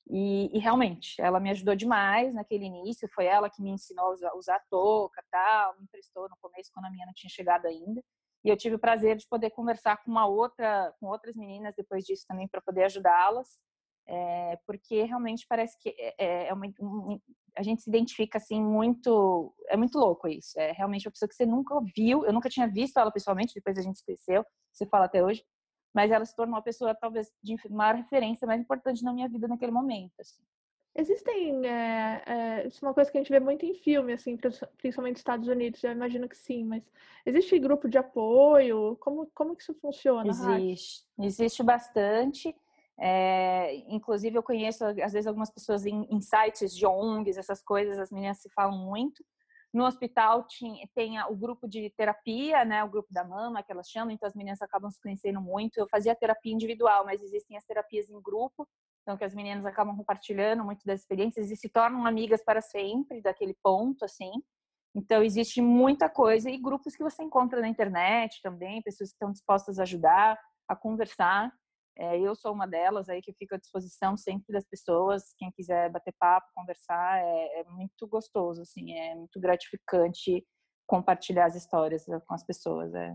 E, 0.09 0.57
e, 0.57 0.59
realmente, 0.61 1.21
ela 1.21 1.40
me 1.40 1.51
ajudou 1.51 1.75
demais 1.75 2.33
naquele 2.35 2.64
início. 2.64 3.09
Foi 3.12 3.27
ela 3.27 3.51
que 3.51 3.61
me 3.61 3.71
ensinou 3.71 4.07
a 4.07 4.12
usar, 4.12 4.35
usar 4.35 4.61
touca, 4.71 5.23
tal, 5.31 5.77
me 5.77 5.85
emprestou 5.85 6.29
no 6.29 6.37
começo 6.40 6.71
quando 6.73 6.87
a 6.87 6.90
minha 6.90 7.07
não 7.07 7.12
tinha 7.12 7.31
chegado 7.31 7.66
ainda. 7.66 8.01
E 8.45 8.49
eu 8.49 8.57
tive 8.57 8.77
o 8.77 8.79
prazer 8.79 9.16
de 9.16 9.27
poder 9.29 9.51
conversar 9.51 9.97
com 9.97 10.11
uma 10.11 10.27
outra, 10.27 10.95
com 11.01 11.07
outras 11.07 11.35
meninas 11.35 11.75
depois 11.77 12.05
disso 12.05 12.25
também 12.29 12.47
para 12.47 12.61
poder 12.61 12.85
ajudá-las, 12.85 13.59
é, 14.07 14.57
porque 14.64 15.03
realmente 15.03 15.45
parece 15.49 15.77
que 15.81 15.92
é, 15.99 16.47
é 16.47 16.55
uma, 16.55 16.66
um, 16.81 17.19
a 17.57 17.62
gente 17.64 17.83
se 17.83 17.90
identifica 17.90 18.38
assim 18.38 18.62
muito, 18.62 19.53
é 19.69 19.77
muito 19.77 19.99
louco 19.99 20.29
isso. 20.29 20.59
É 20.61 20.71
realmente 20.71 21.09
uma 21.09 21.12
pessoa 21.12 21.29
que 21.29 21.35
você 21.35 21.45
nunca 21.45 21.75
viu, 21.97 22.25
eu 22.25 22.33
nunca 22.33 22.49
tinha 22.49 22.69
visto 22.69 22.99
ela 22.99 23.11
pessoalmente. 23.11 23.55
Depois 23.55 23.77
a 23.77 23.83
gente 23.83 23.99
se 23.99 24.05
conheceu, 24.05 24.45
você 24.73 24.87
fala 24.87 25.07
até 25.07 25.25
hoje 25.25 25.42
mas 25.97 26.11
ela 26.11 26.27
se 26.27 26.37
tornou 26.37 26.57
uma 26.57 26.63
pessoa 26.63 26.95
talvez 26.95 27.33
de 27.43 27.57
maior 27.71 27.95
referência, 27.95 28.47
mais 28.47 28.61
importante 28.61 29.03
na 29.03 29.15
minha 29.15 29.27
vida 29.31 29.49
naquele 29.49 29.73
momento. 29.73 30.13
Assim. 30.21 30.43
Existem, 30.95 31.67
é, 31.67 32.23
é, 32.27 32.67
isso 32.67 32.85
é 32.85 32.89
uma 32.89 32.93
coisa 32.93 33.11
que 33.11 33.17
a 33.17 33.21
gente 33.23 33.33
vê 33.33 33.41
muito 33.41 33.65
em 33.65 33.73
filme, 33.73 34.13
assim, 34.13 34.37
principalmente 34.77 35.15
nos 35.15 35.21
Estados 35.21 35.49
Unidos, 35.49 35.83
eu 35.83 35.93
imagino 35.93 36.29
que 36.29 36.37
sim, 36.37 36.67
mas 36.67 36.83
existe 37.25 37.59
grupo 37.59 37.89
de 37.89 37.97
apoio? 37.97 38.99
Como, 39.01 39.27
como 39.35 39.57
que 39.57 39.63
isso 39.63 39.73
funciona? 39.81 40.29
Existe, 40.29 41.07
existe 41.19 41.63
bastante. 41.63 42.55
É, 42.99 43.75
inclusive, 43.89 44.37
eu 44.37 44.43
conheço, 44.43 44.85
às 44.85 45.15
vezes, 45.15 45.27
algumas 45.27 45.51
pessoas 45.51 45.87
em, 45.87 46.07
em 46.11 46.21
sites 46.21 46.77
de 46.77 46.87
ONGs, 46.87 47.39
essas 47.39 47.63
coisas, 47.63 47.99
as 47.99 48.11
meninas 48.11 48.37
se 48.37 48.51
falam 48.51 48.77
muito. 48.77 49.25
No 49.77 49.85
hospital 49.85 50.47
tinha, 50.47 50.89
tem 50.95 51.21
o 51.25 51.37
grupo 51.37 51.69
de 51.69 51.91
terapia, 51.91 52.65
né, 52.65 52.83
o 52.83 52.89
grupo 52.89 53.12
da 53.12 53.23
mama, 53.23 53.62
que 53.62 53.71
elas 53.71 53.91
chamam, 53.91 54.11
então 54.11 54.27
as 54.27 54.35
meninas 54.35 54.62
acabam 54.62 54.91
se 54.91 54.99
conhecendo 54.99 55.39
muito. 55.39 55.77
Eu 55.77 55.87
fazia 55.87 56.15
terapia 56.15 56.51
individual, 56.51 57.05
mas 57.05 57.23
existem 57.23 57.59
as 57.59 57.65
terapias 57.67 58.09
em 58.09 58.19
grupo, 58.23 58.67
então 59.03 59.19
que 59.19 59.25
as 59.25 59.35
meninas 59.35 59.67
acabam 59.67 59.95
compartilhando 59.95 60.65
muito 60.65 60.83
das 60.87 61.01
experiências 61.01 61.51
e 61.51 61.57
se 61.57 61.69
tornam 61.69 62.07
amigas 62.07 62.43
para 62.43 62.62
sempre 62.62 63.21
daquele 63.21 63.55
ponto, 63.62 64.03
assim. 64.03 64.33
Então 64.95 65.23
existe 65.23 65.61
muita 65.61 66.09
coisa 66.09 66.49
e 66.49 66.57
grupos 66.57 66.97
que 66.97 67.03
você 67.03 67.23
encontra 67.23 67.61
na 67.61 67.69
internet 67.69 68.41
também, 68.43 68.81
pessoas 68.81 69.11
que 69.11 69.17
estão 69.17 69.31
dispostas 69.31 69.79
a 69.79 69.83
ajudar, 69.83 70.41
a 70.67 70.75
conversar. 70.75 71.53
É, 71.99 72.21
eu 72.21 72.35
sou 72.35 72.53
uma 72.53 72.67
delas 72.67 73.09
aí 73.09 73.23
que 73.23 73.33
fico 73.33 73.55
à 73.55 73.59
disposição 73.59 74.17
sempre 74.17 74.53
das 74.53 74.65
pessoas. 74.65 75.35
Quem 75.39 75.51
quiser 75.51 75.91
bater 75.91 76.15
papo, 76.19 76.47
conversar, 76.55 77.19
é, 77.23 77.61
é 77.61 77.65
muito 77.65 78.07
gostoso, 78.07 78.63
assim, 78.63 78.93
é 78.93 79.15
muito 79.15 79.41
gratificante 79.41 80.47
compartilhar 80.87 81.47
as 81.47 81.55
histórias 81.55 82.05
com 82.05 82.35
as 82.35 82.45
pessoas. 82.45 82.95
É. 82.95 83.15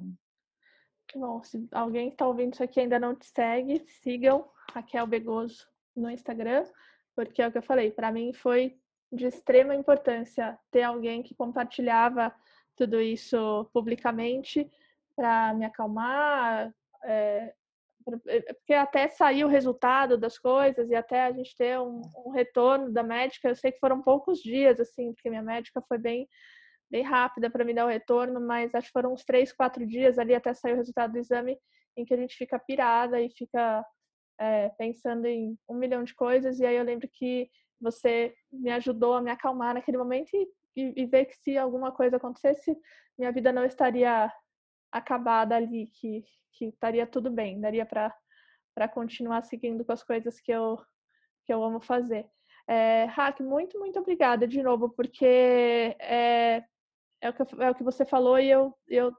Bom, 1.15 1.43
se 1.43 1.67
alguém 1.71 2.09
está 2.09 2.27
ouvindo 2.27 2.53
isso 2.53 2.63
aqui 2.63 2.79
ainda 2.79 2.99
não 2.99 3.15
te 3.15 3.27
segue, 3.27 3.83
sigam 4.01 4.49
Raquel 4.71 5.05
Begoso 5.05 5.67
no 5.95 6.09
Instagram, 6.09 6.65
porque 7.15 7.41
é 7.41 7.47
o 7.47 7.51
que 7.51 7.57
eu 7.57 7.63
falei, 7.63 7.91
para 7.91 8.11
mim 8.11 8.33
foi 8.33 8.77
de 9.11 9.25
extrema 9.25 9.75
importância 9.75 10.57
ter 10.71 10.83
alguém 10.83 11.21
que 11.21 11.35
compartilhava 11.35 12.33
tudo 12.75 13.01
isso 13.01 13.69
publicamente 13.73 14.71
para 15.15 15.53
me 15.53 15.65
acalmar, 15.65 16.73
é, 17.03 17.53
porque 18.03 18.73
até 18.73 19.07
sair 19.07 19.43
o 19.43 19.47
resultado 19.47 20.17
das 20.17 20.37
coisas 20.37 20.89
e 20.89 20.95
até 20.95 21.23
a 21.23 21.31
gente 21.31 21.55
ter 21.55 21.79
um, 21.79 22.01
um, 22.25 22.31
retorno 22.31 22.91
da 22.91 23.03
médica, 23.03 23.49
eu 23.49 23.55
sei 23.55 23.71
que 23.71 23.79
foram 23.79 24.01
poucos 24.01 24.39
dias, 24.39 24.79
assim, 24.79 25.13
porque 25.13 25.29
minha 25.29 25.43
médica 25.43 25.81
foi 25.87 25.97
bem, 25.97 26.27
bem 26.89 27.03
rápida 27.03 27.49
para 27.49 27.63
me 27.63 27.73
dar 27.73 27.85
o 27.85 27.89
retorno, 27.89 28.39
mas 28.39 28.73
acho 28.73 28.87
que 28.87 28.93
foram 28.93 29.13
uns 29.13 29.23
três, 29.23 29.53
quatro 29.53 29.85
dias 29.85 30.17
ali 30.17 30.33
até 30.33 30.53
sair 30.53 30.73
o 30.73 30.77
resultado 30.77 31.13
do 31.13 31.19
exame 31.19 31.57
em 31.97 32.05
que 32.05 32.13
a 32.13 32.17
gente 32.17 32.35
fica 32.35 32.57
pirada 32.59 33.21
e 33.21 33.29
fica 33.29 33.85
é, 34.39 34.69
pensando 34.77 35.25
em 35.25 35.57
um 35.69 35.75
milhão 35.75 36.03
de 36.03 36.15
coisas. 36.15 36.59
E 36.59 36.65
aí 36.65 36.75
eu 36.75 36.83
lembro 36.83 37.07
que 37.11 37.49
você 37.79 38.33
me 38.51 38.71
ajudou 38.71 39.15
a 39.15 39.21
me 39.21 39.31
acalmar 39.31 39.73
naquele 39.73 39.97
momento 39.97 40.29
e, 40.33 40.47
e, 40.75 41.01
e 41.01 41.05
ver 41.05 41.25
que 41.25 41.35
se 41.35 41.57
alguma 41.57 41.91
coisa 41.91 42.17
acontecesse, 42.17 42.75
minha 43.17 43.31
vida 43.31 43.51
não 43.51 43.65
estaria 43.65 44.31
acabada 44.91 45.55
ali, 45.55 45.87
que, 45.87 46.25
que 46.53 46.65
estaria 46.65 47.07
tudo 47.07 47.29
bem, 47.29 47.59
daria 47.59 47.85
para 47.85 48.87
continuar 48.89 49.43
seguindo 49.43 49.85
com 49.85 49.91
as 49.91 50.03
coisas 50.03 50.39
que 50.39 50.51
eu, 50.51 50.77
que 51.45 51.53
eu 51.53 51.63
amo 51.63 51.79
fazer. 51.79 52.29
É, 52.67 53.05
Hack, 53.05 53.41
muito, 53.41 53.79
muito 53.79 53.99
obrigada 53.99 54.47
de 54.47 54.61
novo, 54.61 54.89
porque 54.89 55.25
é, 55.25 56.63
é, 57.21 57.29
o, 57.29 57.33
que, 57.33 57.63
é 57.63 57.69
o 57.69 57.75
que 57.75 57.83
você 57.83 58.05
falou 58.05 58.39
e 58.39 58.49
eu, 58.49 58.73
eu 58.87 59.11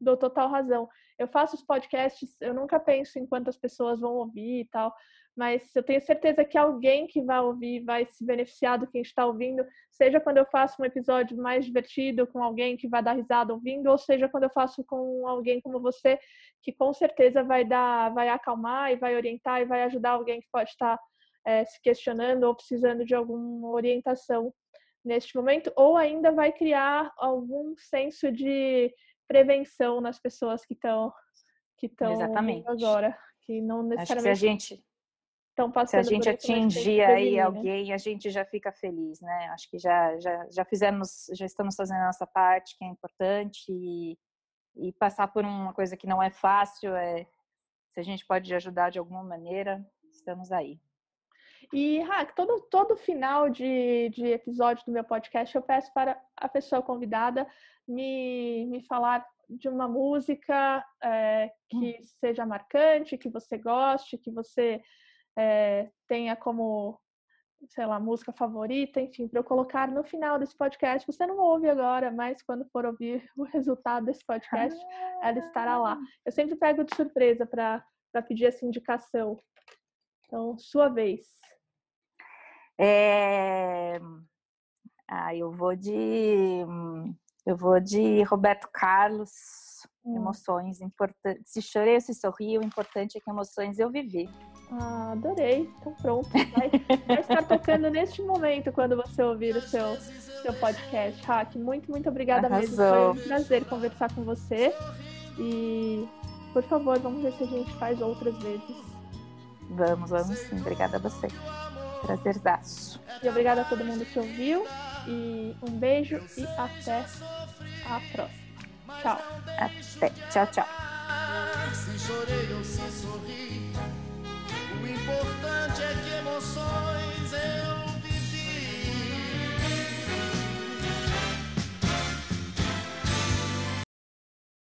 dou 0.00 0.16
total 0.16 0.48
razão. 0.48 0.88
Eu 1.18 1.28
faço 1.28 1.56
os 1.56 1.62
podcasts, 1.62 2.36
eu 2.40 2.54
nunca 2.54 2.80
penso 2.80 3.18
em 3.18 3.26
quantas 3.26 3.56
pessoas 3.56 4.00
vão 4.00 4.14
ouvir 4.14 4.60
e 4.60 4.68
tal, 4.68 4.94
mas 5.36 5.74
eu 5.74 5.82
tenho 5.82 6.00
certeza 6.00 6.44
que 6.44 6.58
alguém 6.58 7.06
que 7.06 7.22
vai 7.22 7.40
ouvir 7.40 7.84
vai 7.84 8.06
se 8.06 8.24
beneficiar 8.24 8.78
do 8.78 8.86
que 8.86 8.98
está 8.98 9.24
ouvindo, 9.24 9.64
seja 9.90 10.20
quando 10.20 10.36
eu 10.36 10.46
faço 10.46 10.80
um 10.80 10.84
episódio 10.84 11.36
mais 11.36 11.64
divertido 11.64 12.26
com 12.26 12.42
alguém 12.42 12.76
que 12.76 12.88
vai 12.88 13.02
dar 13.02 13.14
risada 13.14 13.52
ouvindo, 13.52 13.90
ou 13.90 13.96
seja 13.96 14.28
quando 14.28 14.44
eu 14.44 14.50
faço 14.50 14.84
com 14.84 15.26
alguém 15.26 15.60
como 15.60 15.80
você, 15.80 16.18
que 16.62 16.72
com 16.72 16.92
certeza 16.92 17.42
vai 17.42 17.64
dar, 17.64 18.12
vai 18.12 18.28
acalmar 18.28 18.92
e 18.92 18.96
vai 18.96 19.16
orientar 19.16 19.60
e 19.60 19.64
vai 19.64 19.84
ajudar 19.84 20.10
alguém 20.10 20.40
que 20.40 20.48
pode 20.52 20.70
estar 20.70 20.98
é, 21.46 21.64
se 21.64 21.80
questionando 21.80 22.44
ou 22.44 22.54
precisando 22.54 23.04
de 23.04 23.14
alguma 23.14 23.70
orientação 23.70 24.52
neste 25.04 25.34
momento, 25.34 25.72
ou 25.74 25.96
ainda 25.96 26.30
vai 26.30 26.52
criar 26.52 27.10
algum 27.16 27.74
senso 27.76 28.30
de 28.30 28.94
prevenção 29.26 30.00
nas 30.00 30.20
pessoas 30.20 30.64
que 30.64 30.74
estão 30.74 31.12
que 31.78 31.86
estão 31.86 32.12
agora, 32.68 33.18
que 33.44 33.60
não 33.60 33.82
necessariamente 33.82 34.02
Acho 34.02 34.14
que 34.14 34.22
se 34.22 34.28
a 34.28 34.34
gente 34.34 34.91
estão 35.52 35.70
passando. 35.70 36.04
Se 36.04 36.10
a 36.10 36.14
gente 36.14 36.28
atingir 36.28 37.02
aí 37.02 37.38
alguém, 37.38 37.92
a 37.92 37.98
gente 37.98 38.30
já 38.30 38.44
fica 38.44 38.72
feliz, 38.72 39.20
né? 39.20 39.48
Acho 39.52 39.70
que 39.70 39.78
já, 39.78 40.18
já, 40.18 40.46
já 40.50 40.64
fizemos, 40.64 41.26
já 41.34 41.46
estamos 41.46 41.76
fazendo 41.76 41.98
a 41.98 42.06
nossa 42.06 42.26
parte, 42.26 42.76
que 42.76 42.84
é 42.84 42.88
importante, 42.88 43.70
e, 43.70 44.18
e 44.76 44.92
passar 44.92 45.28
por 45.28 45.44
uma 45.44 45.72
coisa 45.72 45.96
que 45.96 46.06
não 46.06 46.22
é 46.22 46.30
fácil, 46.30 46.94
é, 46.96 47.26
se 47.90 48.00
a 48.00 48.02
gente 48.02 48.26
pode 48.26 48.52
ajudar 48.54 48.90
de 48.90 48.98
alguma 48.98 49.22
maneira, 49.22 49.86
estamos 50.10 50.50
aí. 50.50 50.80
E, 51.72 52.00
Hack, 52.00 52.34
todo, 52.34 52.60
todo 52.70 52.96
final 52.96 53.48
de, 53.48 54.10
de 54.10 54.26
episódio 54.26 54.84
do 54.84 54.92
meu 54.92 55.04
podcast 55.04 55.54
eu 55.54 55.62
peço 55.62 55.92
para 55.94 56.20
a 56.36 56.48
pessoa 56.48 56.82
convidada 56.82 57.46
me, 57.86 58.66
me 58.66 58.82
falar 58.82 59.24
de 59.48 59.68
uma 59.68 59.86
música 59.86 60.84
é, 61.02 61.52
que 61.68 61.98
hum. 61.98 62.04
seja 62.20 62.44
marcante, 62.44 63.18
que 63.18 63.28
você 63.28 63.58
goste, 63.58 64.18
que 64.18 64.30
você 64.30 64.82
é, 65.36 65.90
tenha 66.06 66.36
como, 66.36 66.98
sei 67.68 67.86
lá, 67.86 67.98
música 67.98 68.32
favorita, 68.32 69.00
enfim, 69.00 69.28
para 69.28 69.40
eu 69.40 69.44
colocar 69.44 69.88
no 69.88 70.04
final 70.04 70.38
desse 70.38 70.56
podcast. 70.56 71.06
Você 71.06 71.26
não 71.26 71.38
ouve 71.38 71.68
agora, 71.68 72.10
mas 72.10 72.42
quando 72.42 72.68
for 72.70 72.84
ouvir 72.84 73.24
o 73.36 73.44
resultado 73.44 74.06
desse 74.06 74.24
podcast, 74.24 74.78
ela 75.22 75.38
estará 75.38 75.78
lá. 75.78 75.94
Ah. 75.94 76.06
Eu 76.26 76.32
sempre 76.32 76.56
pego 76.56 76.84
de 76.84 76.94
surpresa 76.94 77.46
para 77.46 77.84
pedir 78.26 78.46
essa 78.46 78.64
indicação. 78.64 79.40
Então, 80.26 80.56
sua 80.58 80.88
vez. 80.88 81.26
É... 82.80 84.00
Ah, 85.06 85.34
eu 85.36 85.52
vou 85.52 85.76
de 85.76 86.64
eu 87.44 87.56
vou 87.56 87.80
de 87.80 88.22
Roberto 88.22 88.68
Carlos, 88.72 89.30
hum. 90.04 90.16
emoções 90.16 90.80
importantes. 90.80 91.52
Se 91.52 91.60
chorei 91.60 92.00
se 92.00 92.14
sorri, 92.14 92.56
o 92.56 92.64
importante 92.64 93.18
é 93.18 93.20
que 93.20 93.30
emoções 93.30 93.78
eu 93.78 93.90
vivi. 93.90 94.28
Ah, 94.72 95.12
adorei. 95.12 95.70
Então 95.80 95.92
pronto. 96.00 96.28
Vai, 96.30 96.70
vai 97.06 97.20
estar 97.20 97.42
tocando 97.42 97.90
neste 97.90 98.22
momento 98.22 98.72
quando 98.72 98.96
você 98.96 99.22
ouvir 99.22 99.54
o 99.54 99.60
seu, 99.60 99.96
seu 100.42 100.54
podcast. 100.54 101.22
Hack, 101.24 101.56
muito, 101.56 101.90
muito 101.90 102.08
obrigada 102.08 102.46
Arrasou. 102.46 103.14
mesmo. 103.14 103.14
Foi 103.14 103.24
um 103.24 103.28
prazer 103.28 103.64
conversar 103.66 104.14
com 104.14 104.22
você. 104.24 104.74
E, 105.38 106.08
por 106.52 106.62
favor, 106.64 106.98
vamos 106.98 107.22
ver 107.22 107.32
se 107.32 107.44
a 107.44 107.46
gente 107.46 107.72
faz 107.74 108.00
outras 108.00 108.36
vezes. 108.42 108.76
Vamos, 109.70 110.10
vamos 110.10 110.38
sim. 110.38 110.60
Obrigada 110.60 110.96
a 110.96 111.00
você. 111.00 111.28
Prazerzaço. 112.00 113.00
E 113.22 113.28
obrigada 113.28 113.62
a 113.62 113.64
todo 113.64 113.84
mundo 113.84 114.04
que 114.06 114.18
ouviu. 114.18 114.64
E 115.06 115.54
um 115.62 115.70
beijo 115.70 116.20
e 116.38 116.44
até 116.56 117.04
a 117.86 118.00
próxima. 118.12 118.42
Tchau. 119.02 119.18
Até. 119.58 120.10
Tchau, 120.30 120.46
tchau. 120.46 120.66
Se 121.74 121.98
chorei 121.98 122.54
ou 122.54 122.64
se 122.64 122.90
sorri 122.90 123.72
o 124.82 124.84
importante 124.84 125.80
é 125.80 125.94
que 126.02 126.10
emoções 126.10 127.01